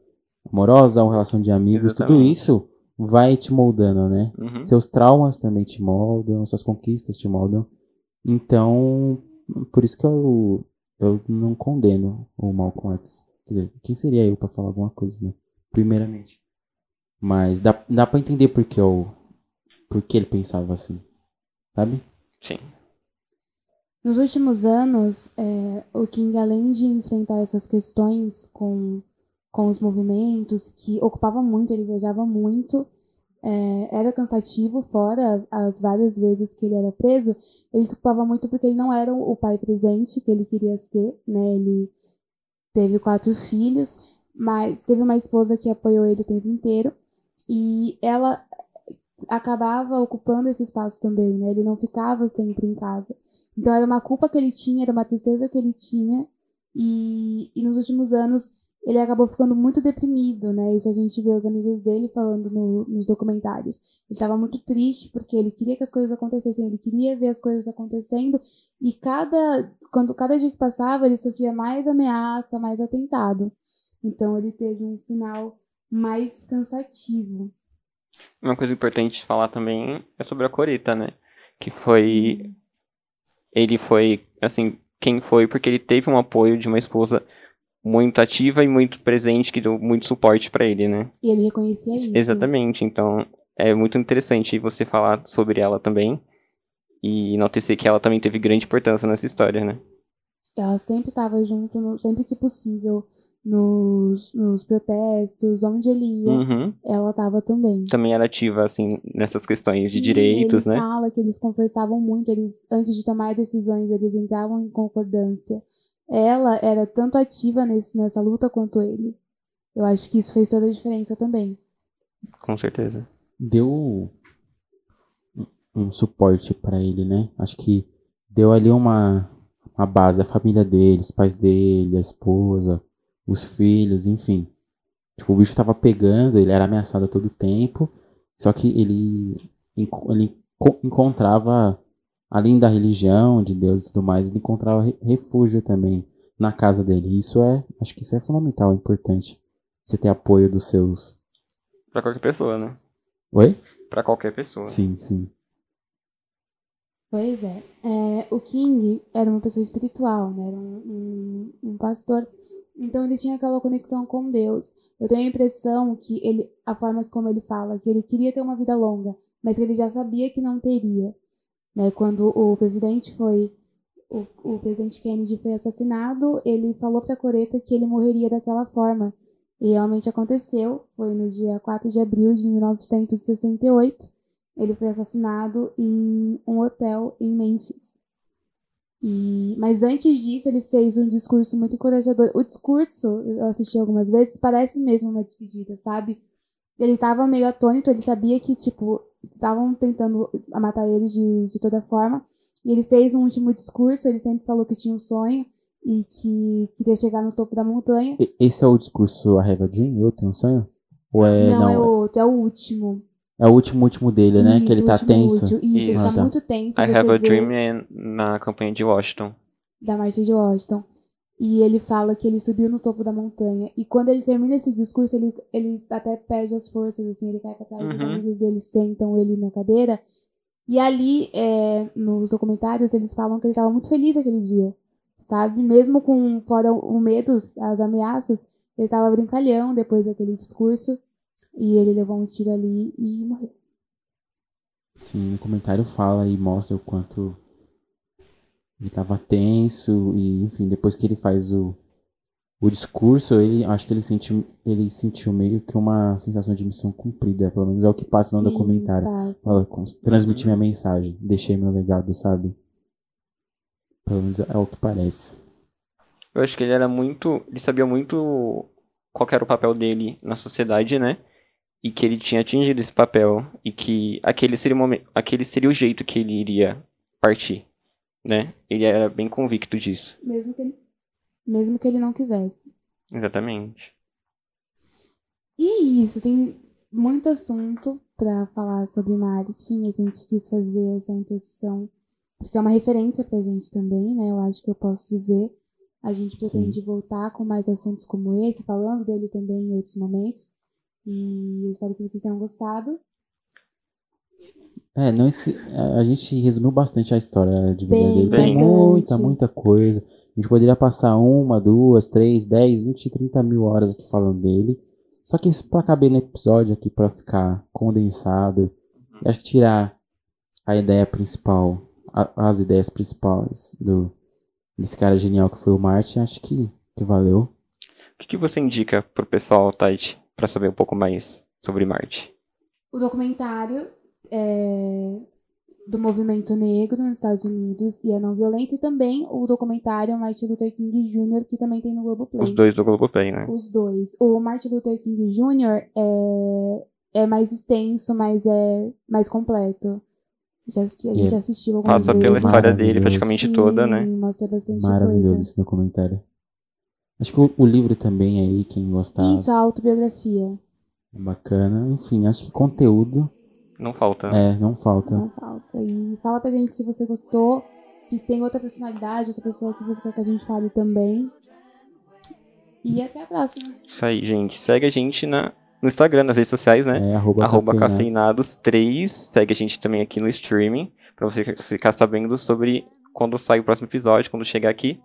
amorosa, 0.49 1.03
uma 1.03 1.11
relação 1.11 1.41
de 1.41 1.51
amigos, 1.51 1.93
tudo 1.93 2.05
Exatamente. 2.05 2.31
isso 2.31 2.69
vai 2.97 3.35
te 3.35 3.51
moldando, 3.51 4.09
né? 4.09 4.31
Uhum. 4.37 4.65
Seus 4.65 4.87
traumas 4.87 5.37
também 5.37 5.63
te 5.63 5.81
moldam, 5.81 6.45
suas 6.45 6.61
conquistas 6.63 7.17
te 7.17 7.27
moldam. 7.27 7.65
Então, 8.25 9.21
por 9.71 9.83
isso 9.83 9.97
que 9.97 10.05
eu, 10.05 10.65
eu 10.99 11.19
não 11.27 11.55
condeno 11.55 12.27
o 12.37 12.53
Malcolm 12.53 12.97
X. 12.99 13.25
Quer 13.45 13.49
dizer, 13.49 13.73
quem 13.83 13.95
seria 13.95 14.25
eu 14.25 14.37
pra 14.37 14.47
falar 14.47 14.69
alguma 14.69 14.89
coisa, 14.89 15.17
né? 15.21 15.33
Primeiramente. 15.71 16.39
Mas 17.19 17.59
dá, 17.59 17.83
dá 17.89 18.05
pra 18.05 18.19
entender 18.19 18.47
por 18.49 18.63
que, 18.63 18.79
eu, 18.79 19.11
por 19.89 20.01
que 20.01 20.17
ele 20.17 20.25
pensava 20.25 20.73
assim. 20.73 21.01
Sabe? 21.75 22.01
Sim. 22.39 22.57
Nos 24.03 24.17
últimos 24.17 24.65
anos, 24.65 25.29
é, 25.37 25.83
o 25.93 26.07
King, 26.07 26.35
além 26.37 26.71
de 26.71 26.85
enfrentar 26.85 27.37
essas 27.37 27.67
questões 27.67 28.49
com, 28.51 29.01
com 29.51 29.67
os 29.67 29.79
movimentos, 29.79 30.71
que 30.71 30.97
ocupava 31.03 31.41
muito, 31.41 31.73
ele 31.73 31.83
viajava 31.83 32.25
muito, 32.25 32.87
é, 33.43 33.95
era 33.95 34.13
cansativo, 34.13 34.83
fora 34.91 35.45
as 35.51 35.81
várias 35.81 36.17
vezes 36.17 36.53
que 36.53 36.65
ele 36.65 36.75
era 36.75 36.91
preso, 36.91 37.35
ele 37.73 37.85
se 37.85 37.93
ocupava 37.93 38.25
muito 38.25 38.47
porque 38.47 38.67
ele 38.67 38.75
não 38.75 38.93
era 38.93 39.13
o 39.13 39.35
pai 39.35 39.57
presente 39.57 40.21
que 40.21 40.31
ele 40.31 40.45
queria 40.45 40.77
ser, 40.77 41.19
né? 41.27 41.55
Ele 41.55 41.91
teve 42.73 42.99
quatro 42.99 43.35
filhos, 43.35 43.97
mas 44.33 44.79
teve 44.81 45.01
uma 45.01 45.17
esposa 45.17 45.57
que 45.57 45.69
apoiou 45.69 46.05
ele 46.05 46.21
o 46.21 46.25
tempo 46.25 46.47
inteiro, 46.47 46.93
e 47.49 47.97
ela 48.01 48.45
acabava 49.27 49.99
ocupando 49.99 50.49
esse 50.49 50.63
espaço 50.63 50.99
também, 50.99 51.33
né? 51.33 51.51
Ele 51.51 51.63
não 51.63 51.75
ficava 51.75 52.27
sempre 52.29 52.65
em 52.65 52.75
casa. 52.75 53.15
Então 53.57 53.73
era 53.73 53.85
uma 53.85 54.01
culpa 54.01 54.29
que 54.29 54.37
ele 54.37 54.51
tinha, 54.51 54.83
era 54.83 54.91
uma 54.91 55.05
tristeza 55.05 55.49
que 55.49 55.57
ele 55.57 55.73
tinha. 55.73 56.27
E, 56.73 57.51
e 57.53 57.63
nos 57.63 57.75
últimos 57.77 58.13
anos 58.13 58.53
ele 58.83 58.97
acabou 58.99 59.27
ficando 59.27 59.55
muito 59.55 59.81
deprimido, 59.81 60.51
né? 60.51 60.75
Isso 60.75 60.89
a 60.89 60.93
gente 60.93 61.21
vê 61.21 61.31
os 61.31 61.45
amigos 61.45 61.81
dele 61.83 62.09
falando 62.09 62.49
no- 62.49 62.85
nos 62.85 63.05
documentários. 63.05 63.77
Ele 64.09 64.13
estava 64.17 64.37
muito 64.37 64.59
triste 64.59 65.09
porque 65.11 65.35
ele 65.35 65.51
queria 65.51 65.77
que 65.77 65.83
as 65.83 65.91
coisas 65.91 66.11
acontecessem, 66.11 66.65
ele 66.67 66.77
queria 66.77 67.15
ver 67.17 67.27
as 67.27 67.39
coisas 67.39 67.67
acontecendo. 67.67 68.39
E 68.81 68.93
cada 68.93 69.71
quando 69.91 70.13
cada 70.15 70.37
dia 70.37 70.49
que 70.51 70.57
passava 70.57 71.05
ele 71.05 71.17
sofria 71.17 71.53
mais 71.53 71.87
ameaça, 71.87 72.59
mais 72.59 72.79
atentado. 72.79 73.51
Então 74.03 74.37
ele 74.37 74.51
teve 74.51 74.83
um 74.83 74.97
final 75.05 75.59
mais 75.89 76.45
cansativo. 76.45 77.51
Uma 78.41 78.55
coisa 78.55 78.73
importante 78.73 79.19
de 79.19 79.25
falar 79.25 79.47
também 79.49 80.03
é 80.17 80.23
sobre 80.23 80.45
a 80.45 80.49
Coreta, 80.49 80.95
né? 80.95 81.09
Que 81.59 81.69
foi. 81.69 82.51
Ele 83.53 83.77
foi, 83.77 84.25
assim, 84.41 84.79
quem 84.99 85.19
foi, 85.19 85.47
porque 85.47 85.69
ele 85.69 85.79
teve 85.79 86.09
um 86.09 86.17
apoio 86.17 86.57
de 86.57 86.67
uma 86.67 86.77
esposa 86.77 87.23
muito 87.83 88.19
ativa 88.21 88.63
e 88.63 88.67
muito 88.67 88.99
presente, 89.01 89.51
que 89.51 89.61
deu 89.61 89.77
muito 89.79 90.05
suporte 90.05 90.51
pra 90.51 90.65
ele, 90.65 90.87
né? 90.87 91.09
E 91.21 91.31
ele 91.31 91.43
reconhecia 91.43 91.95
isso. 91.95 92.11
Exatamente, 92.15 92.83
então 92.85 93.25
é 93.57 93.73
muito 93.73 93.97
interessante 93.97 94.57
você 94.59 94.85
falar 94.85 95.21
sobre 95.25 95.59
ela 95.61 95.79
também 95.79 96.19
e 97.03 97.33
enaltecer 97.33 97.77
que 97.77 97.87
ela 97.87 97.99
também 97.99 98.19
teve 98.19 98.37
grande 98.39 98.65
importância 98.65 99.07
nessa 99.07 99.25
história, 99.25 99.63
né? 99.65 99.79
Ela 100.55 100.77
sempre 100.77 101.09
estava 101.09 101.43
junto, 101.45 101.79
no- 101.79 101.99
sempre 101.99 102.23
que 102.23 102.35
possível, 102.35 103.07
nos, 103.43 104.33
nos 104.33 104.63
protestos, 104.63 105.63
onde 105.63 105.89
ele 105.89 106.05
ia, 106.05 106.29
Uhum. 106.31 106.73
ela 106.85 107.09
estava 107.09 107.41
também. 107.41 107.85
Também 107.85 108.13
era 108.13 108.25
ativa, 108.25 108.63
assim, 108.63 108.99
nessas 109.15 109.45
questões 109.45 109.91
de 109.91 109.97
Sim, 109.97 110.03
direitos, 110.03 110.65
ele 110.67 110.75
né? 110.75 110.81
fala 110.81 111.09
que 111.09 111.19
eles 111.19 111.39
conversavam 111.39 111.99
muito, 111.99 112.29
eles 112.29 112.63
antes 112.69 112.95
de 112.95 113.03
tomar 113.03 113.33
decisões, 113.33 113.89
eles 113.89 114.13
entravam 114.13 114.61
em 114.61 114.69
concordância. 114.69 115.63
Ela 116.11 116.57
era 116.61 116.85
tanto 116.85 117.17
ativa 117.17 117.65
nesse, 117.65 117.97
nessa 117.97 118.19
luta 118.21 118.49
quanto 118.49 118.81
ele. 118.81 119.15
Eu 119.73 119.85
acho 119.85 120.09
que 120.09 120.19
isso 120.19 120.33
fez 120.33 120.49
toda 120.49 120.65
a 120.65 120.71
diferença 120.71 121.15
também. 121.15 121.57
Com 122.41 122.57
certeza. 122.57 123.07
Deu 123.39 124.11
um- 125.75 125.91
suporte 125.91 126.53
pra 126.53 126.81
ele, 126.81 127.05
né? 127.05 127.29
Acho 127.37 127.55
que 127.55 127.87
deu 128.29 128.51
ali 128.51 128.69
uma, 128.69 129.29
uma 129.77 129.85
base, 129.85 130.21
a 130.21 130.25
família 130.25 130.63
dele, 130.65 130.99
os 131.01 131.11
pais 131.11 131.33
dele, 131.33 131.97
a 131.97 132.01
esposa, 132.01 132.81
os 133.25 133.43
filhos, 133.43 134.05
enfim. 134.05 134.47
Tipo, 135.17 135.33
o 135.33 135.37
bicho 135.37 135.55
tava 135.55 135.73
pegando, 135.73 136.37
ele 136.37 136.51
era 136.51 136.65
ameaçado 136.65 137.05
a 137.05 137.07
todo 137.07 137.29
tempo, 137.29 137.89
só 138.37 138.51
que 138.51 138.67
ele, 138.79 139.37
ele 139.75 140.35
enco- 140.57 140.79
encontrava, 140.83 141.79
além 142.31 142.57
da 142.57 142.67
religião, 142.69 143.43
de 143.43 143.53
Deus 143.53 143.83
e 143.83 143.87
tudo 143.91 144.01
mais, 144.01 144.27
ele 144.29 144.37
encontrava 144.39 144.81
re- 144.83 144.97
refúgio 145.03 145.61
também 145.61 146.07
na 146.39 146.51
casa 146.51 146.83
dele. 146.83 147.15
Isso 147.15 147.39
é, 147.43 147.63
acho 147.81 147.93
que 147.93 148.01
isso 148.01 148.15
é 148.15 148.19
fundamental, 148.21 148.71
é 148.71 148.75
importante. 148.75 149.39
Você 149.83 149.97
ter 149.97 150.07
apoio 150.07 150.49
dos 150.49 150.69
seus. 150.69 151.15
Pra 151.91 152.01
qualquer 152.01 152.21
pessoa, 152.21 152.57
né? 152.57 152.73
Oi? 153.33 153.59
Pra 153.89 154.01
qualquer 154.03 154.33
pessoa. 154.33 154.65
Sim, 154.67 154.97
sim. 154.97 155.29
Pois 157.09 157.43
é. 157.43 157.63
É, 157.83 158.27
o 158.31 158.39
King 158.39 159.01
era 159.13 159.29
uma 159.29 159.41
pessoa 159.41 159.63
espiritual, 159.63 160.31
né? 160.31 160.47
Era 160.47 160.55
um, 160.55 161.51
um, 161.61 161.71
um 161.71 161.77
pastor. 161.77 162.25
Então 162.77 163.03
ele 163.05 163.17
tinha 163.17 163.35
aquela 163.35 163.59
conexão 163.59 164.05
com 164.05 164.31
Deus. 164.31 164.73
Eu 164.99 165.07
tenho 165.09 165.21
a 165.21 165.29
impressão 165.29 165.95
que 165.95 166.25
ele, 166.25 166.49
a 166.65 166.73
forma 166.73 167.03
como 167.03 167.27
ele 167.27 167.41
fala, 167.41 167.77
que 167.79 167.89
ele 167.89 168.01
queria 168.01 168.31
ter 168.31 168.41
uma 168.41 168.55
vida 168.55 168.75
longa, 168.75 169.13
mas 169.43 169.57
que 169.57 169.63
ele 169.63 169.75
já 169.75 169.91
sabia 169.91 170.29
que 170.33 170.39
não 170.41 170.59
teria. 170.59 171.13
Né? 171.75 171.91
Quando 171.91 172.27
o 172.27 172.55
presidente 172.57 173.13
foi, 173.15 173.51
o, 174.09 174.25
o 174.43 174.59
presidente 174.59 175.01
Kennedy 175.01 175.37
foi 175.37 175.53
assassinado, 175.53 176.41
ele 176.45 176.73
falou 176.75 177.01
para 177.01 177.15
Coreta 177.15 177.59
que 177.59 177.75
ele 177.75 177.85
morreria 177.85 178.29
daquela 178.29 178.65
forma. 178.65 179.13
E 179.59 179.69
realmente 179.69 180.09
aconteceu. 180.09 180.85
Foi 180.97 181.13
no 181.13 181.29
dia 181.29 181.59
4 181.59 181.89
de 181.89 181.99
abril 181.99 182.33
de 182.33 182.49
1968. 182.49 184.09
Ele 184.57 184.75
foi 184.75 184.87
assassinado 184.87 185.71
em 185.77 186.39
um 186.47 186.59
hotel 186.59 187.15
em 187.19 187.29
Memphis. 187.29 187.91
E, 189.01 189.55
mas 189.57 189.81
antes 189.81 190.19
disso, 190.19 190.47
ele 190.47 190.61
fez 190.61 190.97
um 190.97 191.07
discurso 191.07 191.57
muito 191.57 191.75
encorajador. 191.75 192.31
O 192.35 192.43
discurso, 192.43 193.07
eu 193.07 193.45
assisti 193.45 193.77
algumas 193.77 194.09
vezes, 194.09 194.37
parece 194.37 194.79
mesmo 194.79 195.09
uma 195.09 195.23
despedida, 195.23 195.77
sabe? 195.83 196.21
Ele 196.79 196.97
tava 196.97 197.25
meio 197.27 197.47
atônito, 197.47 197.89
ele 197.89 198.01
sabia 198.01 198.39
que, 198.39 198.55
tipo, 198.55 199.01
estavam 199.35 199.73
tentando 199.73 200.29
matar 200.49 200.87
ele 200.87 201.07
de, 201.07 201.47
de 201.47 201.59
toda 201.59 201.81
forma. 201.81 202.23
E 202.65 202.71
ele 202.71 202.83
fez 202.83 203.13
um 203.15 203.23
último 203.23 203.53
discurso, 203.53 204.07
ele 204.07 204.19
sempre 204.19 204.45
falou 204.45 204.65
que 204.65 204.75
tinha 204.75 204.93
um 204.93 204.99
sonho 204.99 205.45
e 205.83 206.03
que 206.03 206.69
queria 206.77 206.95
chegar 206.95 207.23
no 207.23 207.31
topo 207.31 207.55
da 207.55 207.63
montanha. 207.63 208.15
E- 208.19 208.35
Esse 208.39 208.63
é 208.63 208.67
o 208.67 208.77
discurso 208.77 209.39
I 209.41 209.51
Have 209.51 209.63
a 209.63 209.67
Dream? 209.67 209.99
Eu 209.99 210.11
tenho 210.11 210.29
um 210.29 210.33
sonho? 210.33 210.67
Ou 211.11 211.25
é. 211.25 211.49
não, 211.49 211.59
Não, 211.59 211.69
é 211.69 211.77
o 211.79 211.81
outro, 211.83 212.21
é 212.21 212.25
o 212.25 212.29
último. 212.29 213.01
é 213.39 213.47
o 213.47 213.51
último 213.51 213.83
último 213.83 214.11
dele, 214.11 214.43
né? 214.43 214.57
Isso, 214.57 214.65
que 214.67 214.71
ele 214.73 214.83
tá 214.83 214.93
último, 214.93 215.07
tenso. 215.07 215.41
último. 215.55 215.59
Isso, 215.59 215.89
ele 215.89 215.91
Isso. 215.91 216.03
tá 216.03 216.09
Ah, 216.09 216.13
tá. 216.13 216.21
muito 216.21 216.41
tenso. 216.41 216.79
I 216.79 216.83
Have 216.83 216.97
a 216.97 217.03
vê- 217.13 217.19
Dream 217.19 217.51
é 217.51 217.85
na 217.89 218.39
campanha 218.39 218.71
de 218.71 218.83
Washington. 218.83 219.33
da 219.81 219.97
marcha 219.97 220.23
de 220.23 220.31
Washington. 220.31 220.83
E 221.43 221.61
ele 221.63 221.79
fala 221.79 222.15
que 222.15 222.27
ele 222.27 222.39
subiu 222.39 222.69
no 222.69 222.77
topo 222.79 223.03
da 223.03 223.11
montanha. 223.11 223.71
E 223.75 223.83
quando 223.83 224.09
ele 224.09 224.21
termina 224.21 224.55
esse 224.55 224.71
discurso, 224.71 225.15
ele, 225.15 225.33
ele 225.51 225.83
até 225.89 226.15
perde 226.15 226.53
as 226.53 226.67
forças, 226.69 227.03
assim, 227.07 227.29
ele 227.29 227.39
cai 227.39 227.55
pra 227.55 227.65
trás, 227.65 227.81
os 227.83 227.99
Uhum. 227.99 228.13
amigos 228.13 228.37
dele 228.37 228.59
sentam 228.61 229.17
ele 229.17 229.35
na 229.35 229.49
cadeira. 229.49 229.99
E 230.67 230.77
ali, 230.77 231.31
é, 231.33 231.89
nos 231.95 232.29
documentários, 232.29 232.93
eles 232.93 233.15
falam 233.15 233.39
que 233.39 233.47
ele 233.47 233.53
estava 233.53 233.71
muito 233.71 233.89
feliz 233.89 234.15
aquele 234.15 234.39
dia, 234.39 234.75
sabe? 235.27 235.63
Mesmo 235.63 235.99
com 236.01 236.39
fora 236.41 236.71
o 236.71 236.99
medo, 236.99 237.41
as 237.57 237.79
ameaças, 237.79 238.37
ele 238.77 238.85
estava 238.85 239.09
brincalhão 239.09 239.73
depois 239.73 240.05
daquele 240.05 240.35
discurso. 240.37 240.99
E 241.57 241.75
ele 241.75 241.91
levou 241.93 242.17
um 242.21 242.25
tiro 242.27 242.51
ali 242.51 242.93
e 242.99 243.25
morreu. 243.25 243.51
Sim, 244.95 245.31
no 245.31 245.37
comentário 245.39 245.83
fala 245.83 246.27
e 246.27 246.37
mostra 246.37 246.75
o 246.75 246.79
quanto 246.79 247.35
ele 248.81 248.89
tava 248.89 249.17
tenso 249.17 250.13
e, 250.15 250.41
enfim, 250.43 250.67
depois 250.67 250.95
que 250.95 251.05
ele 251.05 251.15
faz 251.15 251.53
o, 251.53 251.75
o 252.59 252.69
discurso, 252.69 253.39
ele 253.39 253.63
acho 253.63 253.85
que 253.87 253.93
ele 253.93 254.01
sentiu, 254.03 254.43
ele 254.65 254.89
sentiu 254.89 255.31
meio 255.31 255.61
que 255.61 255.77
uma 255.77 256.17
sensação 256.19 256.55
de 256.55 256.65
missão 256.65 256.91
cumprida, 256.91 257.51
pelo 257.51 257.67
menos 257.67 257.83
é 257.83 257.89
o 257.89 257.93
que 257.93 258.05
passa 258.05 258.35
no 258.35 258.43
Sim, 258.43 258.51
documentário. 258.51 259.07
tá. 259.07 259.35
Fala, 259.43 259.67
transmiti 260.03 260.45
minha 260.45 260.57
mensagem, 260.57 261.17
deixei 261.21 261.55
meu 261.55 261.71
legado, 261.71 262.13
sabe? 262.13 262.55
Pelo 264.03 264.21
menos 264.21 264.39
é 264.39 264.57
o 264.57 264.65
que 264.65 264.77
parece. 264.77 265.37
Eu 266.33 266.41
acho 266.41 266.57
que 266.57 266.63
ele 266.63 266.73
era 266.73 266.87
muito. 266.87 267.43
Ele 267.47 267.59
sabia 267.59 267.85
muito 267.85 268.65
qual 269.13 269.27
era 269.31 269.43
o 269.43 269.47
papel 269.47 269.73
dele 269.73 270.17
na 270.21 270.35
sociedade, 270.35 270.97
né? 270.97 271.17
E 271.83 271.91
que 271.91 272.05
ele 272.05 272.17
tinha 272.17 272.41
atingido 272.41 272.79
esse 272.79 272.91
papel. 272.91 273.45
E 273.63 273.71
que 273.71 274.19
aquele 274.23 274.57
seria 274.57 274.75
o, 274.75 274.79
momen- 274.79 275.03
aquele 275.13 275.43
seria 275.43 275.69
o 275.69 275.73
jeito 275.73 276.03
que 276.03 276.19
ele 276.19 276.33
iria 276.33 276.81
partir, 277.21 277.65
né? 278.23 278.53
Ele 278.69 278.83
era 278.83 279.09
bem 279.09 279.29
convicto 279.29 279.77
disso. 279.77 280.17
Mesmo 280.23 280.53
que 280.53 280.61
ele, 280.61 280.75
mesmo 281.45 281.79
que 281.79 281.87
ele 281.87 281.99
não 281.99 282.13
quisesse. 282.13 282.71
Exatamente. 283.11 283.93
E 285.57 285.67
é 285.67 285.81
isso, 285.81 286.21
tem 286.21 286.55
muito 286.91 287.29
assunto 287.29 287.99
pra 288.17 288.47
falar 288.47 288.87
sobre 288.87 289.13
Martin. 289.13 289.87
A 289.87 289.91
gente 289.91 290.25
quis 290.27 290.49
fazer 290.49 290.97
essa 290.97 291.11
introdução 291.11 291.89
porque 292.41 292.57
é 292.57 292.61
uma 292.61 292.71
referência 292.71 293.23
pra 293.23 293.41
gente 293.41 293.69
também, 293.69 294.15
né? 294.15 294.29
Eu 294.29 294.39
acho 294.39 294.63
que 294.63 294.69
eu 294.69 294.75
posso 294.75 295.15
dizer. 295.15 295.51
A 296.03 296.11
gente 296.13 296.37
pretende 296.37 296.81
voltar 296.81 297.29
com 297.31 297.45
mais 297.45 297.69
assuntos 297.69 298.07
como 298.07 298.43
esse, 298.43 298.63
falando 298.63 299.05
dele 299.05 299.27
também 299.27 299.57
em 299.57 299.75
outros 299.75 299.95
momentos. 299.95 300.51
E 301.05 301.71
espero 301.71 301.93
que 301.93 302.01
vocês 302.01 302.21
tenham 302.23 302.39
gostado. 302.39 302.99
É, 304.95 305.11
não 305.11 305.27
esse, 305.27 305.57
a 305.75 305.99
a 305.99 306.03
gente 306.03 306.39
resumiu 306.41 306.71
bastante 306.71 307.13
a 307.13 307.17
história 307.17 307.73
de 307.75 307.85
vida 307.85 307.95
Bem, 307.95 308.15
dele. 308.15 308.29
Tem 308.29 308.55
bem. 308.55 308.57
muita, 308.57 309.17
muita 309.17 309.47
coisa. 309.47 310.03
A 310.05 310.33
gente 310.39 310.49
poderia 310.49 310.75
passar 310.75 311.17
uma, 311.17 311.59
duas, 311.61 312.09
três, 312.09 312.45
dez, 312.45 312.81
vinte, 312.81 313.09
trinta 313.09 313.41
mil 313.43 313.63
horas 313.63 313.93
aqui 313.93 314.09
falando 314.09 314.41
dele. 314.41 314.79
Só 315.23 315.37
que 315.37 315.49
isso 315.49 315.69
pra 315.69 315.83
caber 315.83 316.09
no 316.09 316.17
episódio 316.17 316.73
aqui, 316.73 316.89
pra 316.89 317.09
ficar 317.09 317.65
condensado, 317.71 318.71
eu 319.23 319.29
acho 319.29 319.39
que 319.39 319.45
tirar 319.45 319.95
a 320.65 320.75
ideia 320.75 321.05
principal, 321.05 321.81
a- 322.13 322.31
as 322.49 322.59
ideias 322.59 322.89
principais 322.89 323.75
do 323.79 324.11
desse 324.77 324.97
cara 324.97 325.15
genial 325.15 325.49
que 325.49 325.57
foi 325.59 325.71
o 325.73 325.77
Martin, 325.79 326.19
acho 326.19 326.41
que, 326.41 326.69
que 326.97 327.03
valeu. 327.03 327.39
O 327.41 328.17
que, 328.19 328.27
que 328.27 328.37
você 328.37 328.59
indica 328.59 329.01
pro 329.01 329.25
pessoal, 329.25 329.71
Tati, 329.71 330.19
pra 330.35 330.47
saber 330.47 330.69
um 330.69 330.73
pouco 330.73 330.95
mais 330.95 331.43
sobre 331.63 331.85
Marte? 331.85 332.33
O 332.91 332.97
documentário 332.99 333.87
é, 334.31 335.19
do 335.87 335.99
movimento 335.99 336.55
negro 336.55 336.97
nos 337.01 337.13
Estados 337.13 337.43
Unidos 337.45 338.01
e 338.03 338.11
a 338.13 338.19
não 338.19 338.33
violência, 338.35 338.75
e 338.75 338.79
também 338.79 339.27
o 339.29 339.45
documentário 339.45 340.17
Martin 340.17 340.45
Luther 340.47 340.73
King 340.73 341.09
Jr., 341.09 341.43
que 341.45 341.57
também 341.57 341.81
tem 341.81 341.93
no 341.93 342.03
Globoplay. 342.03 342.41
Os 342.41 342.51
dois 342.51 342.75
do 342.75 342.83
Globoplay, 342.85 343.31
né? 343.31 343.45
Os 343.49 343.67
dois. 343.69 344.15
O 344.19 344.39
Martin 344.39 344.69
Luther 344.69 344.97
King 345.01 345.31
Jr. 345.31 345.87
é, 345.95 346.85
é 347.15 347.27
mais 347.27 347.51
extenso, 347.51 348.13
mas 348.15 348.45
é 348.45 348.91
mais 349.09 349.27
completo. 349.27 350.01
Já, 350.67 350.83
assisti- 350.83 351.09
a 351.09 351.13
gente 351.13 351.33
é- 351.33 351.37
assistiu 351.37 351.75
algumas 351.77 351.95
Passa 352.05 352.13
vezes. 352.13 352.25
pela 352.27 352.37
história 352.37 352.73
dele 352.73 353.01
praticamente 353.01 353.47
Sim, 353.47 353.53
toda, 353.53 353.87
né? 353.87 354.05
Mostra 354.05 354.47
bastante 354.47 354.81
Maravilhoso 354.83 355.27
coisa. 355.27 355.41
esse 355.41 355.57
documentário. 355.57 356.21
Acho 357.19 357.33
que 357.33 357.39
o, 357.39 357.51
o 357.57 357.65
livro 357.65 357.95
também 357.95 358.39
aí, 358.39 358.63
quem 358.65 358.89
gostar, 358.89 359.33
Isso, 359.33 359.51
a 359.51 359.57
autobiografia. 359.57 360.57
é 361.13 361.19
bacana. 361.19 361.89
Enfim, 361.91 362.25
acho 362.27 362.45
que 362.45 362.51
conteúdo 362.51 363.29
Não 363.81 363.93
falta. 363.93 364.27
é, 364.27 364.55
não 364.59 364.75
falta. 364.75 365.15
Não 365.15 365.29
falta. 365.29 365.77
E 365.77 366.17
fala 366.21 366.39
pra 366.39 366.51
gente 366.51 366.75
se 366.75 366.83
você 366.83 367.05
gostou, 367.05 367.65
se 368.05 368.19
tem 368.19 368.41
outra 368.43 368.59
personalidade, 368.59 369.29
outra 369.29 369.43
pessoa 369.43 369.73
que 369.73 369.83
você 369.83 370.01
quer 370.03 370.13
que 370.13 370.21
a 370.21 370.25
gente 370.25 370.45
fale 370.45 370.69
também. 370.69 371.29
E 372.83 373.01
até 373.01 373.23
a 373.23 373.25
próxima. 373.25 373.73
Isso 373.87 374.05
aí, 374.05 374.25
gente. 374.25 374.57
Segue 374.59 374.85
a 374.85 374.89
gente 374.89 375.25
na, 375.27 375.51
no 375.81 375.87
Instagram, 375.87 376.23
nas 376.23 376.37
redes 376.37 376.49
sociais, 376.49 376.85
né? 376.85 377.11
É, 377.11 377.15
arroba, 377.15 377.43
Arroba 377.43 377.75
cafeinados. 377.75 378.55
cafeinados3. 378.57 379.07
Segue 379.07 379.53
a 379.53 379.55
gente 379.55 379.79
também 379.79 380.01
aqui 380.01 380.19
no 380.19 380.27
streaming. 380.29 380.91
Pra 381.15 381.27
você 381.29 381.43
ficar 381.57 381.91
sabendo 381.91 382.35
sobre 382.37 382.85
quando 383.13 383.37
sai 383.37 383.59
o 383.59 383.63
próximo 383.63 383.87
episódio, 383.87 384.31
quando 384.31 384.45
chegar 384.45 384.69
aqui. 384.69 384.99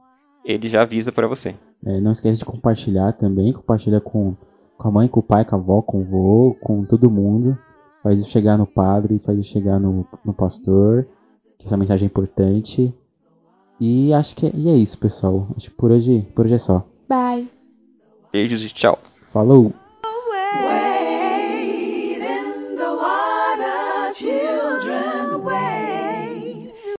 ele 0.44 0.68
já 0.68 0.82
avisa 0.82 1.12
pra 1.12 1.26
você. 1.26 1.54
É, 1.84 2.00
não 2.00 2.12
esquece 2.12 2.38
de 2.38 2.44
compartilhar 2.46 3.12
também. 3.12 3.52
Compartilha 3.52 4.00
com, 4.00 4.34
com 4.78 4.88
a 4.88 4.90
mãe, 4.90 5.08
com 5.08 5.20
o 5.20 5.22
pai, 5.22 5.44
com 5.44 5.56
a 5.56 5.58
avó, 5.58 5.82
com 5.82 5.98
o 6.00 6.04
vô, 6.04 6.56
com 6.62 6.84
todo 6.84 7.10
mundo. 7.10 7.58
Faz 8.06 8.20
isso 8.20 8.30
chegar 8.30 8.56
no 8.56 8.68
padre, 8.68 9.18
faz 9.18 9.36
isso 9.36 9.50
chegar 9.50 9.80
no, 9.80 10.06
no 10.24 10.32
pastor. 10.32 11.08
Que 11.58 11.66
essa 11.66 11.76
mensagem 11.76 12.06
é 12.06 12.08
importante. 12.08 12.94
E 13.80 14.14
acho 14.14 14.36
que 14.36 14.46
é, 14.46 14.52
e 14.54 14.68
é 14.68 14.76
isso, 14.76 14.96
pessoal. 14.96 15.48
Acho 15.56 15.70
que 15.70 15.76
por 15.76 15.90
hoje, 15.90 16.24
por 16.32 16.44
hoje 16.44 16.54
é 16.54 16.58
só. 16.58 16.86
Bye. 17.08 17.50
Beijos 18.30 18.62
e 18.62 18.68
tchau. 18.68 18.96
Falou! 19.32 19.72